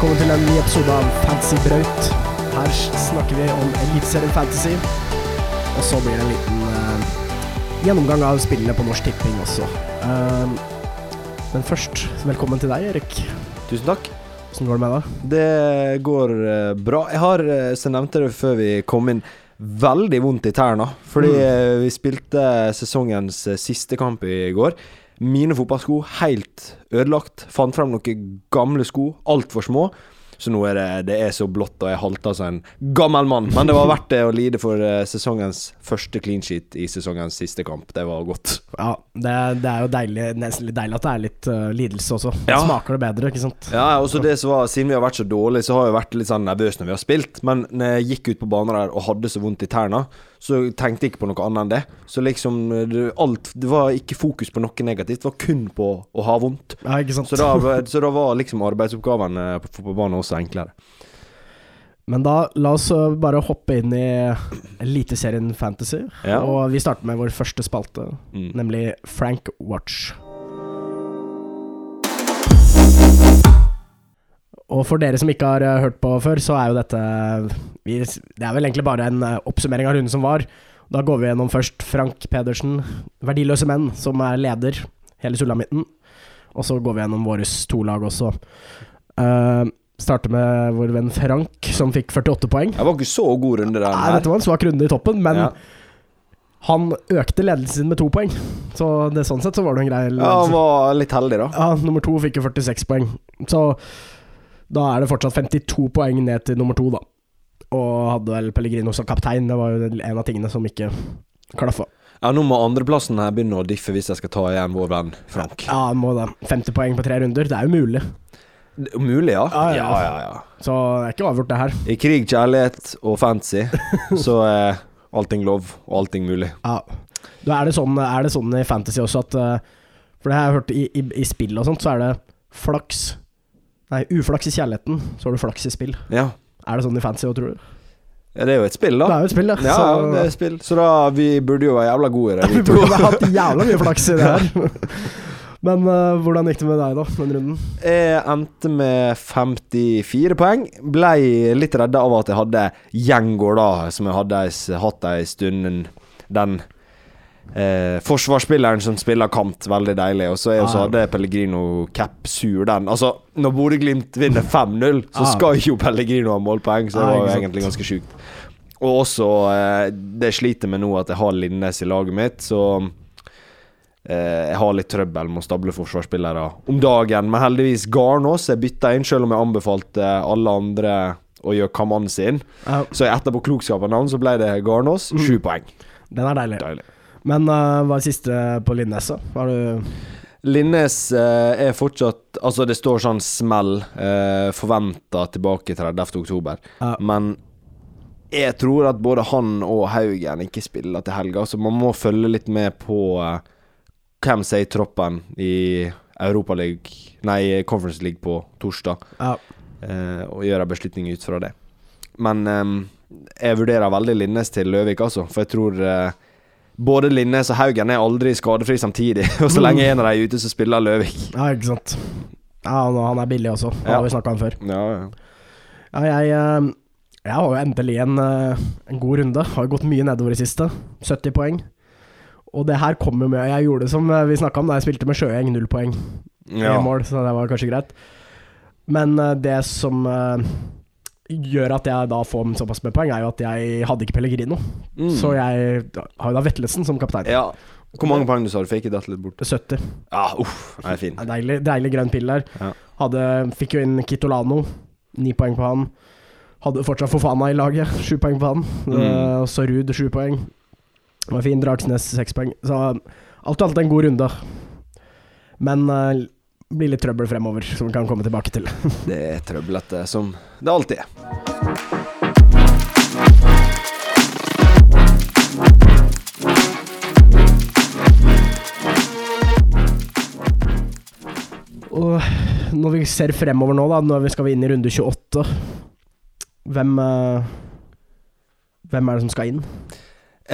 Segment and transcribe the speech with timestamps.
[0.00, 2.06] Velkommen til en ny episode av Fantasy Braut.
[2.54, 4.70] Her snakker vi om Eliteserien Fantasy.
[5.76, 7.10] Og så blir det en liten uh,
[7.84, 9.68] gjennomgang av spillene på Norsk Tipping også.
[10.00, 10.54] Uh,
[11.52, 13.18] men først, velkommen til deg, Erik.
[13.68, 14.08] Tusen takk.
[14.48, 15.10] Åssen går det med deg?
[15.36, 17.02] Det går uh, bra.
[17.12, 17.44] Jeg har,
[17.76, 19.20] som jeg nevnte det før vi kom inn,
[19.84, 20.88] veldig vondt i tærne.
[21.12, 21.84] Fordi Mm.
[21.84, 24.80] vi spilte sesongens siste kamp i går.
[25.20, 27.44] Mine fotballsko helt ødelagt.
[27.52, 29.90] Fant frem noen gamle sko, altfor små.
[30.40, 33.50] Så nå er det, det er så blått, og jeg halter som en gammel mann.
[33.52, 37.36] Men det var verdt det å lide for eh, sesongens første clean sheet i sesongens
[37.42, 37.92] siste kamp.
[37.92, 38.54] Det var godt.
[38.78, 42.16] Ja, det, det er jo deilig, nesten litt deilig at det er litt uh, lidelse
[42.16, 42.32] også.
[42.48, 42.62] Ja.
[42.64, 43.68] smaker det bedre, ikke sant?
[43.74, 46.16] Ja, også det som var Siden vi har vært så dårlige, så har jeg vært
[46.16, 47.44] litt sånn nervøs når vi har spilt.
[47.44, 50.06] Men når jeg gikk ut på banen der og hadde så vondt i tærne,
[50.40, 51.80] så tenkte jeg ikke på noe annet enn det.
[52.08, 52.54] Så liksom
[52.88, 56.38] det, alt Det var ikke fokus på noe negativt, det var kun på å ha
[56.40, 56.78] vondt.
[56.80, 57.28] Ja, ikke sant?
[57.28, 57.52] Så da,
[57.84, 60.72] så da var liksom arbeidsoppgavene på fotballbanen også enklere.
[62.10, 64.06] Men da, la oss eh, bare hoppe inn i
[64.82, 66.00] Eliteserien Fantasy.
[66.26, 66.40] Ja.
[66.42, 68.50] Og vi starter med vår første spalte, Mm.
[68.56, 70.12] nemlig Frank Watch.
[74.70, 77.00] Og for dere som ikke har eh, hørt på før, så er jo dette
[77.84, 80.46] Det er vel egentlig bare en eh, oppsummering av runden som var.
[80.90, 82.80] Da går vi gjennom først Frank Pedersen,
[83.22, 84.78] Verdiløse menn, som er leder,
[85.22, 85.84] hele sulamitten.
[86.58, 88.32] Og så går vi gjennom våre to lag også.
[89.20, 89.68] Uh,
[90.02, 92.74] starter med vår venn Frank, som fikk 48 poeng.
[92.74, 93.94] Jeg var ikke så god runde der.
[93.94, 95.48] Nei, dette var en svak runde i toppen, men ja.
[96.66, 98.32] han økte ledelsen sin med to poeng.
[98.74, 101.50] Så det, sånn sett så var det en grei ja, han var litt heldig, da.
[101.54, 103.06] Ja, nummer to fikk jo 46 poeng.
[103.46, 103.62] Så
[104.70, 107.00] da er det fortsatt 52 poeng ned til nummer to, da.
[107.74, 109.48] Og hadde vel Pellegrino som kaptein.
[109.50, 110.90] Det var jo en av tingene som ikke
[111.58, 111.86] klaffa.
[112.20, 115.14] Ja, Nå må andreplassen her begynne å diffe hvis jeg skal ta igjen vår venn
[115.30, 115.64] Frank.
[115.66, 116.28] Ja, han må det.
[116.50, 117.48] 50 poeng på tre runder.
[117.48, 118.02] Det er jo mulig.
[119.00, 119.46] Mulig, ja?
[119.50, 119.88] Ja, ja.
[120.04, 120.60] ja, ja.
[120.62, 121.74] Så det er ikke avgjort, det her.
[121.90, 123.64] I krig, kjærlighet og fancy
[124.26, 124.82] så er
[125.16, 126.52] allting lov, og allting mulig.
[126.62, 126.78] Ja.
[127.42, 129.72] Du, er, det sånn, er det sånn i fantasy også at eh,
[130.20, 132.10] For det har jeg hørt i, i, i spill og sånt, så er det
[132.52, 133.02] flaks
[133.90, 135.96] Nei, uflaks i kjærligheten, så har du flaks i spill.
[136.14, 136.30] Ja.
[136.68, 137.70] Er det sånn i fancy òg, tror du?
[138.36, 139.08] ja, det er jo et spill, da.
[139.10, 139.56] Det er jo et spill, ja.
[139.66, 140.60] Ja, så, det er et spill.
[140.62, 142.46] Så da vi burde jo være jævla gode i det.
[142.52, 142.76] vi vi to.
[142.78, 144.46] burde hatt jævla mye flaks i det her.
[145.66, 147.56] Men uh, hvordan gikk det med deg, da, den runden?
[147.84, 150.62] Jeg endte med 54 poeng.
[150.94, 152.62] Blei litt redda av at jeg hadde
[152.96, 154.44] Gjengård, da, som jeg hadde
[154.86, 155.90] hatt ei stund.
[156.30, 156.60] Den
[157.54, 160.28] eh, forsvarsspilleren som spiller kant, veldig deilig.
[160.30, 160.86] Og så er så Ah.
[160.86, 162.86] hadde Pellegrino cap sur, den.
[162.88, 165.32] Altså, når Bodø-Glimt vinner 5-0, så Ah.
[165.34, 168.16] skal jo Pellegrino ha målpoeng, så det Ah, var jo egentlig ganske sjukt.
[168.80, 172.90] Og også eh, Det sliter med nå at jeg har Linnes i laget mitt, så
[174.08, 177.30] eh, jeg har litt trøbbel med å stable forsvarsspillere om dagen.
[177.30, 180.94] Men heldigvis Garnås er bytta inn, selv om jeg anbefalte alle andre
[181.44, 182.40] å gjøre Kaman sin.
[182.92, 185.12] Så etterpå av navn så ble det Garnås.
[185.12, 185.18] Mm.
[185.26, 185.62] Sju poeng.
[186.12, 186.58] den er deilig.
[186.60, 186.84] Deilig.
[187.28, 189.18] Men uh, hva er siste på Linnes, da?
[190.48, 193.80] Linnes uh, er fortsatt Altså, det står sånn smell.
[193.98, 196.20] uh, Forventa tilbake 30.
[196.22, 196.60] oktober.
[196.80, 196.94] Ja.
[197.00, 197.34] Men
[198.30, 202.30] jeg tror at både han og Haugen ikke spiller til helga, så man må følge
[202.30, 203.40] litt med på uh,
[204.24, 205.52] hvem som er i troppen i
[206.20, 206.78] Europaliga
[207.26, 209.34] Nei, Conference League på torsdag, Ja.
[209.82, 211.50] uh, og gjøre en beslutning ut fra det.
[212.22, 212.72] Men um,
[213.34, 216.18] jeg vurderer veldig Linnes til Løvik, altså, for jeg tror eh,
[216.80, 220.24] både Linnes og Haugen er aldri skadefri samtidig, og så lenge en av dem er
[220.26, 221.16] ute, så spiller Løvik.
[221.36, 221.96] ja, ikke sant.
[222.64, 223.70] Ja, han, han er billig også.
[223.72, 223.96] Det Ja.
[223.98, 224.56] har vi snakka om før.
[224.68, 225.08] Ja, ja.
[225.90, 226.70] Ja, jeg, eh,
[227.24, 228.56] jeg har jo endelig en, eh,
[228.92, 229.44] en god runde.
[229.54, 230.68] Har jo gått mye nedover i siste.
[231.02, 231.60] 70 poeng.
[232.52, 234.86] Og det her kommer med Jeg gjorde det som eh, vi snakka om da jeg
[234.88, 235.94] spilte med Sjøeng, null poeng
[236.52, 236.76] ja.
[236.80, 237.92] mål, så det var kanskje greit.
[238.90, 240.04] Men det som
[241.30, 244.58] gjør at jeg da får såpass med poeng, er jo at jeg hadde ikke Pellegrino.
[244.98, 245.12] Mm.
[245.14, 247.30] Så jeg har jo da Vetlesen som kaptein.
[247.30, 247.50] Ja.
[247.98, 248.86] Hvor mange poeng du sa du fikk?
[248.86, 249.40] i datt litt bort.
[249.42, 249.80] 70.
[250.12, 250.76] Ja, uff.
[250.78, 251.16] det er fin.
[251.30, 252.60] Deilig, deilig grønn pille der.
[252.60, 252.70] Ja.
[253.00, 253.24] Hadde,
[253.58, 254.62] fikk jo inn Kitolano,
[255.18, 255.88] ni poeng på han.
[256.62, 258.66] Hadde fortsatt Fofana i laget, sju poeng på han.
[258.86, 258.98] Mm.
[259.00, 260.38] Uh, så Ruud, sju poeng.
[261.26, 261.62] Det var fin.
[261.62, 262.52] Dragsnes, seks poeng.
[262.66, 264.28] Så alt i alt en god runde.
[265.58, 266.26] Men uh,
[266.70, 268.68] blir litt trøbbel fremover, som vi kan komme tilbake til.
[269.08, 270.30] Det er trøblete, som
[270.60, 271.08] det alltid er.
[281.90, 282.22] Og
[282.78, 285.42] når vi ser fremover nå, da, når vi skal inn i runde 28
[286.70, 287.48] Hvem eh,
[288.92, 289.58] Hvem er det som skal inn?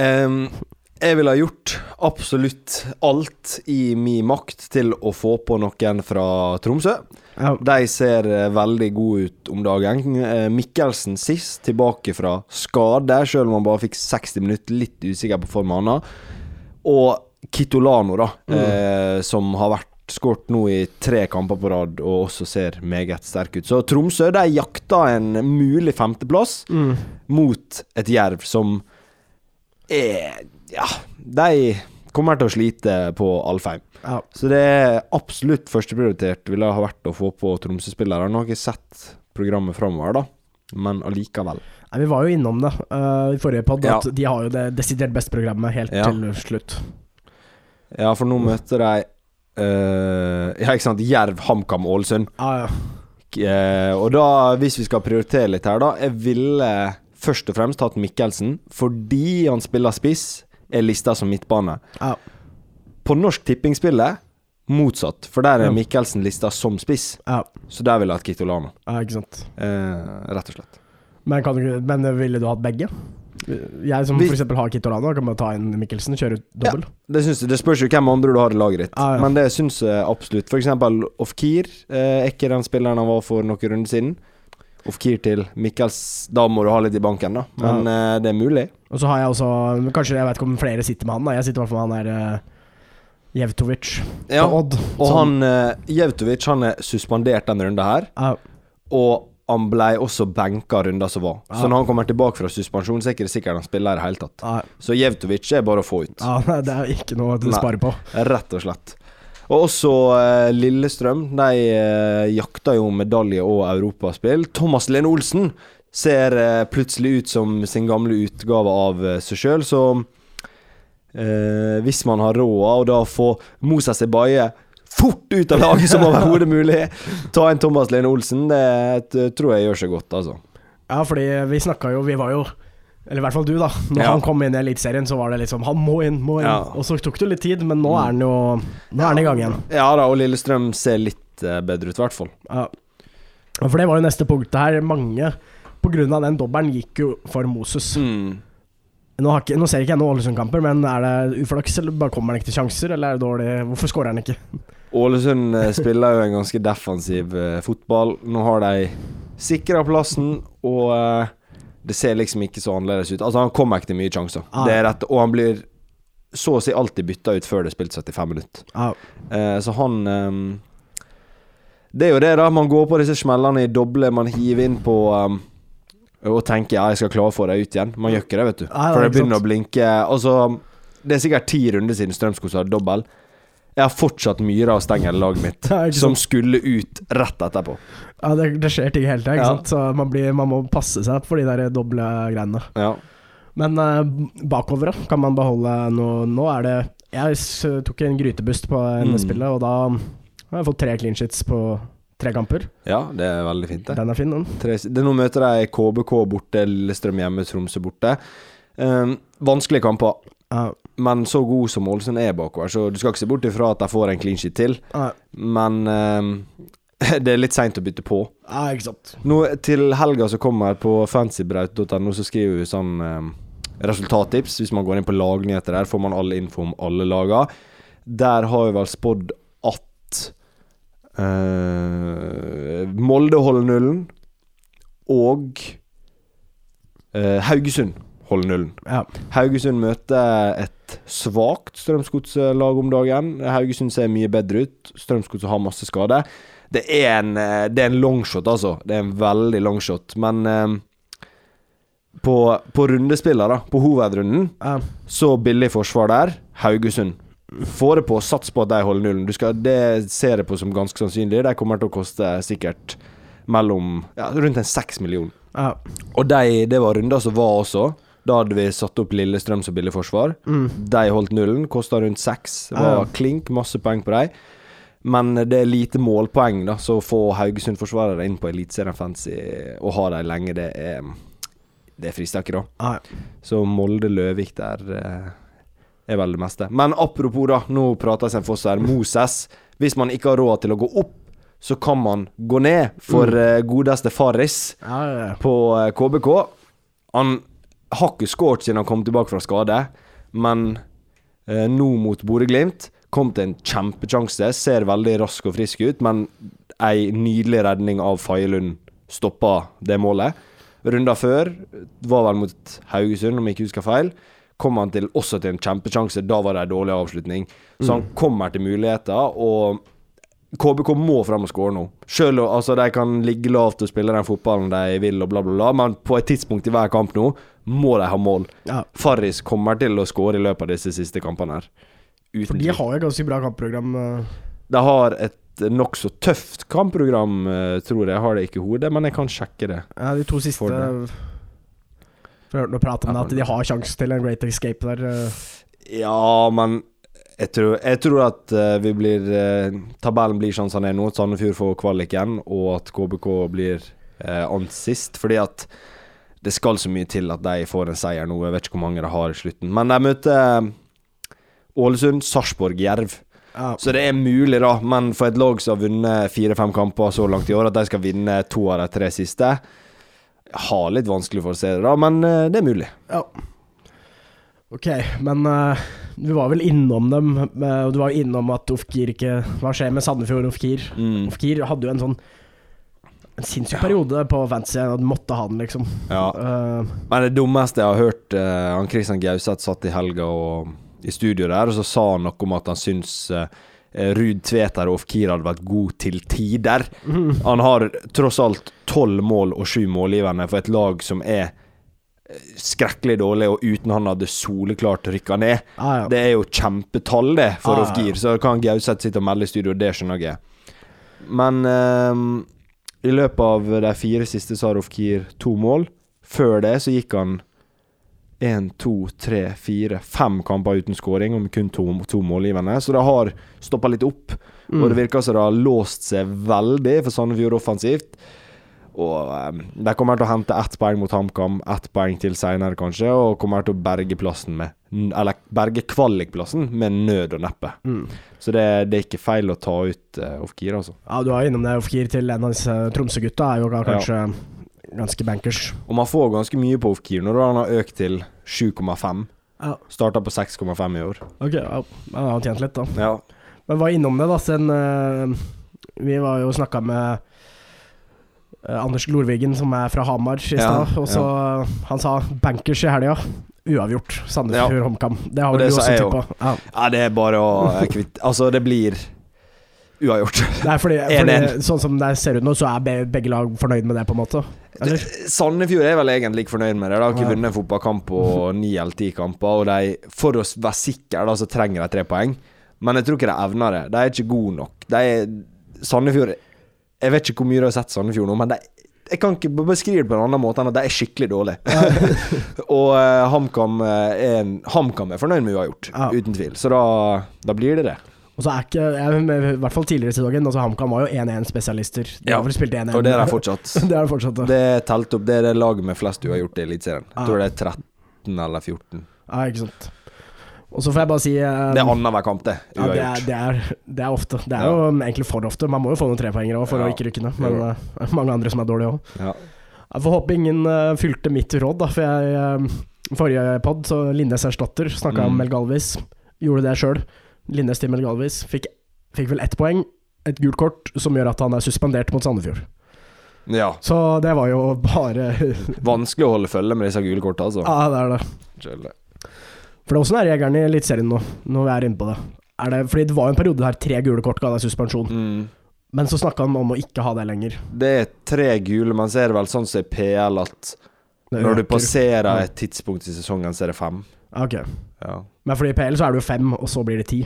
[0.01, 0.47] Ehm,
[0.97, 1.75] Jeg ville ha gjort
[2.07, 6.23] absolutt alt i min makt til å få på noen fra
[6.63, 6.95] Tromsø.
[7.37, 7.51] Ja.
[7.61, 10.15] De ser veldig gode ut om dagen.
[10.17, 14.73] Eh, Mikkelsen sist, tilbake fra skade, selv om han bare fikk 60 minutter.
[14.79, 16.17] Litt usikker på formen hans.
[16.87, 22.25] Og Kitolano, da, eh, som har vært skåret nå i tre kamper på rad og
[22.25, 23.65] også ser meget sterk ut.
[23.67, 26.95] Så Tromsø de jakta en mulig femteplass Mm.
[27.27, 28.81] mot et Jerv som
[29.89, 30.87] er Ja,
[31.17, 31.75] de
[32.15, 33.81] kommer til å slite på Alfheim.
[34.03, 34.19] Ja.
[34.35, 38.29] Så det er absolutt førsteprioritert ville ha vært å få på Tromsø-spillere.
[38.29, 39.03] Nå har jeg ikke sett
[39.37, 40.23] programmet framover, da,
[40.75, 41.59] men allikevel.
[41.91, 43.99] Nei, vi var jo innom det uh, i forrige pod, Ja.
[44.01, 46.09] at de har jo det desidert beste programmet helt Ja.
[46.09, 46.79] til slutt.
[47.97, 49.05] Ja, for nå møter de
[49.61, 50.99] uh, Ja, ikke sant.
[51.05, 52.27] Jerv, HamKam, Ålesund.
[52.37, 52.69] Ah, ja.
[53.37, 56.69] Eh, og da, hvis vi skal prioritere litt her, da Jeg ville
[57.21, 61.79] først og fremst hatt Mikkelsen fordi han spiller spiss, er lista som midtbane.
[62.01, 62.15] ja.
[63.07, 64.17] På Norsk Tippingspillet
[64.67, 67.13] motsatt, for der er Mikkelsen lista som spiss.
[67.25, 67.43] ja.
[67.69, 68.73] Så der ville jeg hatt Kitolano.
[68.87, 69.45] ja ikke sant.
[69.55, 70.79] Eh, rett og slett.
[71.23, 72.89] Men, kan du, men ville du hatt begge?
[73.47, 74.41] Jeg som f.eks.
[74.43, 76.83] har Kitolano, kan bare ta inn Mikkelsen og kjøre dobbel.
[77.07, 79.21] Det, synes, det spørs jo hvem andre du har i laget ditt, Ja, ja.
[79.23, 80.51] men det syns jeg absolutt.
[80.59, 84.17] Eksempel Ofkir eh, er ikke den spilleren han var for noen runder siden.
[84.87, 87.45] Ofkir til Mikkels Da må du ha litt i banken, da.
[87.59, 88.67] Men eh, det er mulig.
[88.91, 89.47] Og så har jeg også
[89.95, 91.33] Kanskje jeg vet ikke om flere sitter med han, da.
[91.39, 92.53] Jeg sitter i hvert fall med han der uh,
[93.37, 93.95] Jevtovic
[94.31, 94.77] Ja, på Odd.
[94.97, 98.35] og han uh, Jevtovic han er suspendert denne runden her, ja,
[98.95, 101.37] og han ble også benka runder som var.
[101.55, 103.99] Så når han kommer tilbake fra suspensjon, så er ikke det sikkert han spiller i
[103.99, 104.43] det hele tatt.
[104.43, 106.15] ja, Så Jevtovic er bare å få ut.
[106.19, 107.93] ja, det er ikke noe å spare på.
[108.27, 108.97] Rett og slett.
[109.47, 111.29] Og også eh, Lillestrøm.
[111.39, 114.45] De eh, jakter jo medalje og europaspill.
[114.51, 115.51] Thomas Lene Olsen
[115.93, 119.81] ser eh, plutselig ut som sin gamle utgave av eh, seg sjøl, så
[121.15, 123.31] eh, hvis man har råd, og da få
[123.65, 124.49] Moses Ebaye
[124.97, 126.83] fort ut av laget som overhodet mulig,
[127.35, 128.61] ta en Thomas Lene Olsen, det
[129.15, 130.37] eh, tror jeg gjør seg godt, altså.
[130.87, 132.45] Ja, fordi vi snakka jo Vi var jo
[133.07, 133.69] Eller i hvert fall du, da.
[133.89, 134.11] Når Ja.
[134.11, 136.47] han kom inn i Eliteserien, så var det liksom Han må inn, må inn.
[136.49, 136.57] Ja.
[136.75, 139.23] Og så tok det litt tid, men nå er han jo Nå er han i
[139.23, 139.55] gang igjen.
[139.71, 142.29] Ja da, og Lillestrøm ser litt eh, bedre ut, i hvert fall.
[142.49, 142.67] Ja.
[143.61, 144.81] For det var jo neste punkt her.
[144.85, 145.31] Mange
[145.81, 147.95] på grunn av den dobbelen gikk jo for Moses.
[147.97, 148.41] Mm.
[149.17, 152.13] Nå, har ikke, nå ser ikke jeg noen Ålesund-kamper, men er det uflaks, eller bare
[152.13, 154.35] kommer han ikke til sjanser, eller er det dårlig Hvorfor skårer han ikke?
[154.93, 158.17] Ålesund eh, spiller jo en ganske defensiv eh, fotball.
[158.29, 158.89] Nå har de
[159.41, 160.91] sikra plassen, og
[161.87, 163.21] det ser liksom ikke så annerledes ut.
[163.21, 164.43] Altså Han kommer ikke til mye sjanser.
[164.51, 164.65] Ah.
[164.67, 165.61] Det er rett, og han blir
[166.35, 168.65] så å si alltid bytta ut før det er spilt 75 minutter.
[168.75, 168.91] Ah.
[169.31, 170.41] Eh, så han um,
[171.95, 172.49] Det er jo det, da.
[172.51, 175.39] Man går på disse smellene i doble, man hiver inn på um,
[176.27, 177.93] og tenker ja, jeg skal klare å få deg ut igjen.
[177.95, 178.67] Man gjør ikke det, vet du.
[178.67, 179.39] Nei, For det begynner sant.
[179.39, 179.87] å blinke.
[180.03, 180.35] Altså,
[181.07, 183.05] det er sikkert ti runder siden Strømskog sa dobbel.
[183.77, 185.67] Jeg har fortsatt myra og stenger i laget mitt,
[186.01, 187.75] som skulle ut rett etterpå.
[188.23, 189.51] ja det, det skjer ting hele tida, ikke Ja.
[189.55, 189.69] sant.
[189.69, 192.01] Så man, blir, man må passe seg for de der doble
[192.33, 192.63] greiene.
[192.75, 192.95] Ja.
[193.57, 194.01] Men uh,
[194.45, 195.05] bakover, da?
[195.09, 196.75] Kan man beholde noe Nå er det
[197.15, 199.13] Jeg tok en grytebust på Mm.
[199.13, 199.71] NS-spillet, og da
[200.51, 201.61] har jeg fått tre clean shits på
[202.21, 202.67] tre kamper.
[202.85, 203.95] ja, det er veldig fint, det.
[203.97, 204.45] Den er fin, den.
[204.61, 208.15] Tre, det nå møter de KBK borte, Lillestrøm hjemme, Tromsø borte.
[208.77, 210.15] Um, vanskelige kamper,
[210.53, 210.71] Ja,
[211.03, 213.81] men så god som Ålesund er bakover, så du skal ikke se bort ifra at
[213.83, 214.77] de får en clean sheet til.
[214.93, 216.29] ja, Men um,
[217.23, 218.23] det er litt seint å bytte på.
[218.47, 219.17] ja, ikke sant.
[219.27, 223.33] Nå Til helga som kommer på fancybraut.no, så skriver vi sånn um,
[223.83, 224.57] resultattips.
[224.63, 227.43] Hvis man går inn på lagnyheter der, får man all info om alle laga.
[228.07, 229.35] Der har vi vel spådd
[229.67, 230.23] at
[231.19, 234.03] uh, Molde holder nullen,
[235.11, 235.59] og
[237.13, 237.99] uh, Haugesund
[238.29, 238.71] holder nullen.
[238.85, 239.03] Ja.
[239.35, 243.37] Haugesund møter et svakt Strømsgodset-lag om dagen.
[243.43, 244.91] Haugesund ser mye bedre ut.
[244.95, 246.21] Strømsgodset har masse skade.
[246.73, 248.77] Det er en, eh, det er en longshot, altså.
[248.85, 250.15] Det er en veldig longshot.
[250.19, 250.75] Men eh,
[252.21, 252.37] på,
[252.73, 254.79] på rundespiller, da, på hovedrunden, ja.
[255.07, 256.35] så billig forsvar der.
[256.63, 257.15] Haugesund.
[257.63, 259.27] Få det på, sats på at de holder nullen.
[259.27, 261.45] Du skal, det ser jeg på som ganske sannsynlig.
[261.45, 262.97] De kommer til å koste sikkert
[263.47, 265.31] mellom ja, rundt en seks millioner.
[265.55, 265.71] ja.
[266.17, 267.85] Og de, det var runder som var også.
[268.27, 270.35] Da hadde vi satt opp Lillestrøm som billig forsvar.
[270.49, 270.67] Mm.
[270.91, 272.69] De holdt nullen, kosta rundt seks.
[272.73, 272.95] Det Ja.
[272.99, 274.29] var klink, masse poeng på dem.
[275.07, 279.31] Men det er lite målpoeng, da, så å få Haugesund-forsvarere inn på Eliteserien Fancy
[279.79, 281.01] og ha dem lenge, det er
[281.99, 282.63] Det frister ikke, da.
[282.79, 282.99] ja.
[283.41, 285.29] Så Molde-Løvik der eh,
[286.13, 286.67] er vel det meste.
[286.69, 287.61] Men apropos, da.
[287.73, 288.77] Nå prater Stein Foss her.
[288.77, 289.47] Moses.
[289.79, 291.15] Hvis man ikke har råd til å gå opp,
[291.59, 295.33] så kan man gå ned for eh, godeste Farris ja, ja, ja.
[295.41, 296.29] på eh, KBK.
[297.17, 297.39] Han
[297.95, 299.87] har ikke skåret siden han kom tilbake fra skade,
[300.31, 300.79] Men
[301.47, 304.51] eh, nå mot Bodø-Glimt kom til en kjempesjanse.
[304.53, 306.27] Ser veldig rask og frisk ut, men
[306.83, 308.75] ei nydelig redning av Faye
[309.07, 310.35] stoppa det målet.
[310.83, 311.51] Runda før,
[312.07, 314.11] var vel mot Haugesund, om jeg ikke husker feil,
[314.57, 316.23] kom han til, også til en kjempesjanse.
[316.27, 317.47] Da var det en dårlig avslutning.
[317.79, 319.83] Så han kommer til muligheter, og
[320.59, 321.85] KBK må frem og skåre nå.
[322.07, 325.53] Selv altså, de kan ligge lavt og spille den fotballen de vil, og bla, bla,
[325.57, 327.31] bla, men på et tidspunkt i hver kamp nå
[327.67, 328.45] må de ha mål.
[328.69, 328.83] Ja.
[328.95, 331.69] Farris kommer til å skåre i løpet av disse siste kampene her.
[332.33, 333.95] Uten For de har jo ganske bra kampprogram.
[333.95, 334.23] eh.
[334.71, 335.37] De har et
[335.73, 338.13] nokså tøft kampprogram, eh, tror jeg.
[338.15, 339.81] Jeg har det ikke i hodet, men jeg kan sjekke det.
[339.97, 341.11] Ja, de to siste For For det.
[342.51, 345.03] jeg hørte noe prat om det, at de har sjanse til en great escape der.
[345.07, 345.41] eh.
[345.99, 346.81] Ja, men
[347.37, 350.97] jeg tror, jeg tror at eh, vi blir eh, Tabellen blir sånn som den er
[350.97, 351.11] nå.
[351.13, 353.83] Sandefjord får kvaliken, og at KBK blir
[354.25, 355.19] uh, ant sist.
[355.21, 355.67] Fordi at
[356.41, 358.39] det skal så mye til at de får en seier nå.
[358.45, 359.71] Jeg vet ikke hvor mange de har i slutten.
[359.73, 360.69] Men de møter eh,
[361.77, 363.19] Ålesund, Sarpsborg, Jerv.
[363.57, 363.73] Ja.
[363.81, 364.75] Så det er mulig, da.
[364.81, 367.85] Men for et lag som har vunnet fire-fem kamper så langt i år, at de
[367.89, 369.57] skal vinne to av de tre siste
[370.51, 372.89] har litt vanskelig for å se det, da, men eh, det er mulig.
[373.11, 373.23] ja.
[374.67, 374.89] Ok,
[375.23, 375.81] men eh,
[376.17, 379.93] du var vel innom dem, eh, og du var innom at Ofkir ikke Hva skjer
[379.93, 380.81] med Sandefjord og Ofkir?
[380.97, 381.27] Mm.
[381.29, 382.15] Ofkir hadde jo en sånn
[383.37, 385.85] En sinnssyk periode på fantasy, du måtte ha den, liksom.
[386.09, 386.25] Ja.
[386.33, 390.73] Uh, Men det dummeste jeg har hørt uh, Han Christian Gauseth satt i helga og,
[391.05, 393.45] i studio der, og så sa han noe om at han syns uh,
[394.17, 396.83] Ruud Tveter og Ofkir hadde vært god til tider.
[397.45, 401.53] Han har tross alt tolv mål og sju målgivende for et lag som er
[402.59, 405.63] skrekkelig dårlig, og uten han hadde soleklart rykka ned.
[405.77, 406.07] ah, ja.
[406.11, 407.87] Det er jo kjempetall, det, for Ah, ja.
[407.87, 408.19] Ofkir.
[408.19, 410.37] Så kan Gauseth sitte og melde i studio, det skjønner jeg.
[411.27, 412.45] Men ehm,
[413.03, 415.87] i løpet av de fire siste så har off gear to mål.
[416.27, 417.37] Før det så gikk han
[418.43, 422.75] én, to, tre, fire, fem kamper uten skåring, og med kun to, to målgivende.
[422.83, 423.31] Så det har
[423.63, 424.35] stoppa litt opp.
[424.67, 424.83] Mm.
[424.83, 428.19] Og det virker som det har låst seg veldig for Sandefjord offensivt.
[428.97, 432.77] Og um, de kommer til å hente ett poeng mot HamKam, ett poeng til seinere
[432.79, 437.73] kanskje, og kommer til å berge plassen med Eller berge kvalikplassen med nød og neppe.
[437.85, 438.05] Mm.
[438.39, 440.95] Så det, det er ikke feil å ta ut uh, Ofkir, altså.
[441.05, 444.21] Ja, du var innom det, Ofkir til en av disse Tromsø-gutta er jo kanskje
[444.97, 445.61] ganske bankers.
[445.85, 449.27] Og man får ganske mye på Ofkir når han har økt til 7,5.
[449.61, 451.21] Ja, Starta på 6,5 i år.
[451.39, 452.85] ok, ja, ja, han har tjent litt, da.
[452.97, 453.13] Ja.
[453.67, 455.47] Men var innom det, da, siden uh,
[455.97, 457.25] Vi var jo snakka med
[458.67, 460.97] Anders Glorvigen, som er fra Hamar, i stad.
[460.99, 461.23] og så
[461.87, 463.15] Han sa bankers i helga.
[463.67, 464.21] Uavgjort.
[464.27, 465.17] Sandefjord HamKam.
[465.31, 466.23] Det har vel det du også tippa?
[466.39, 466.55] Ja.
[466.73, 468.95] ja, det er bare å eh, kvitte Altså, det blir
[470.03, 470.41] uavgjort.
[470.63, 471.17] Er fordi, 1-1.
[471.19, 474.15] fordi sånn som det ser ut nå, så er begge lag fornøyd med det, på
[474.15, 474.43] en måte?
[474.77, 475.03] Eller?
[475.31, 476.99] Sandefjord er vel egentlig ikke fornøyd med det.
[476.99, 478.23] De har ikke vunnet fotballkamp på
[478.59, 479.63] ni eller ti kamper.
[479.63, 482.35] Og de, for å være sikre, da, så trenger de tre poeng.
[482.85, 483.85] Men jeg tror ikke de evner det.
[483.93, 484.87] De er ikke gode nok.
[484.87, 485.31] De er
[485.87, 486.35] Sandefjord
[487.03, 488.57] Jeg vet ikke hvor mye du har sett Sandefjord nå, men det,
[489.07, 491.77] jeg kan ikke beskrive det på en annen måte enn at de er skikkelig dårlige.
[492.77, 496.09] og uh, HamKam eh, er HamKam er fornøyd med uavgjort, Ja.
[496.11, 496.55] uten tvil.
[496.59, 496.81] Så da,
[497.45, 497.97] da blir det det.
[498.37, 501.21] Og så er ikke jeg, I hvert fall tidligere i sesongen, altså HamKam var jo
[501.23, 502.11] 1-1-spesialister.
[502.27, 502.41] Ja.
[502.43, 502.93] har spilt 1-1.
[502.97, 503.71] Og det er de fortsatt.
[503.89, 504.49] det er de fortsatt, ja.
[504.51, 505.25] Det er telt opp.
[505.29, 507.07] Det er det laget med flest du har gjort i Eliteserien.
[507.15, 507.25] Ja.
[507.25, 509.05] Tror det er 13 eller 14.
[509.31, 509.45] ja.
[509.47, 509.93] Ikke sant.
[510.77, 512.53] Og så får jeg bare si um, Det er annenhver kamp, det.
[512.77, 513.61] Ja, det er, det, er,
[513.97, 514.37] det er ofte.
[514.45, 514.73] Det er Ja.
[514.77, 515.65] jo egentlig for ofte.
[515.73, 516.85] Man må jo få noen trepoengere òg for Ja.
[516.85, 517.39] å ikke rykke ned.
[517.41, 517.63] Men Jo.
[517.71, 518.99] eh, det er mange andre som er dårlige òg.
[519.23, 519.33] Ja.
[519.95, 521.87] Jeg får håpe ingen uh, fylte mitt råd, da.
[521.87, 522.77] For jeg eh,
[523.15, 525.37] Forrige pod, så Linnes erstatter, snakka om Mm.
[525.39, 525.93] Mel Galvis.
[526.43, 526.97] Gjorde det sjøl.
[527.49, 528.41] Linnes til Mel Galvis.
[528.51, 528.65] Fikk,
[529.15, 529.85] fikk vel ett poeng,
[530.27, 532.59] et gult kort, som gjør at han er suspendert mot Sandefjord.
[533.47, 533.71] ja.
[533.79, 535.29] Så det var jo bare
[535.81, 537.63] Vanskelig å holde følge med disse gule kortene, altså.
[537.63, 538.21] Ja, det er det.
[538.67, 538.91] Skjønner.
[539.87, 542.17] For åssen er regelen i Eliteserien nå, når vi er inne på det?
[542.59, 542.81] Er det?
[542.91, 545.47] Fordi det var en periode der tre gule kort ga deg suspensjon, Mm.
[545.93, 547.55] men så snakka han om å ikke ha det lenger.
[547.71, 550.75] Det er tre gule, men så er det vel sånn som i PL at
[551.31, 554.03] når du passerer et tidspunkt i sesongen, så er det fem.
[554.35, 554.53] Ok.
[555.01, 557.25] Ja, Men fordi i PL så er det jo fem, og så blir det ti.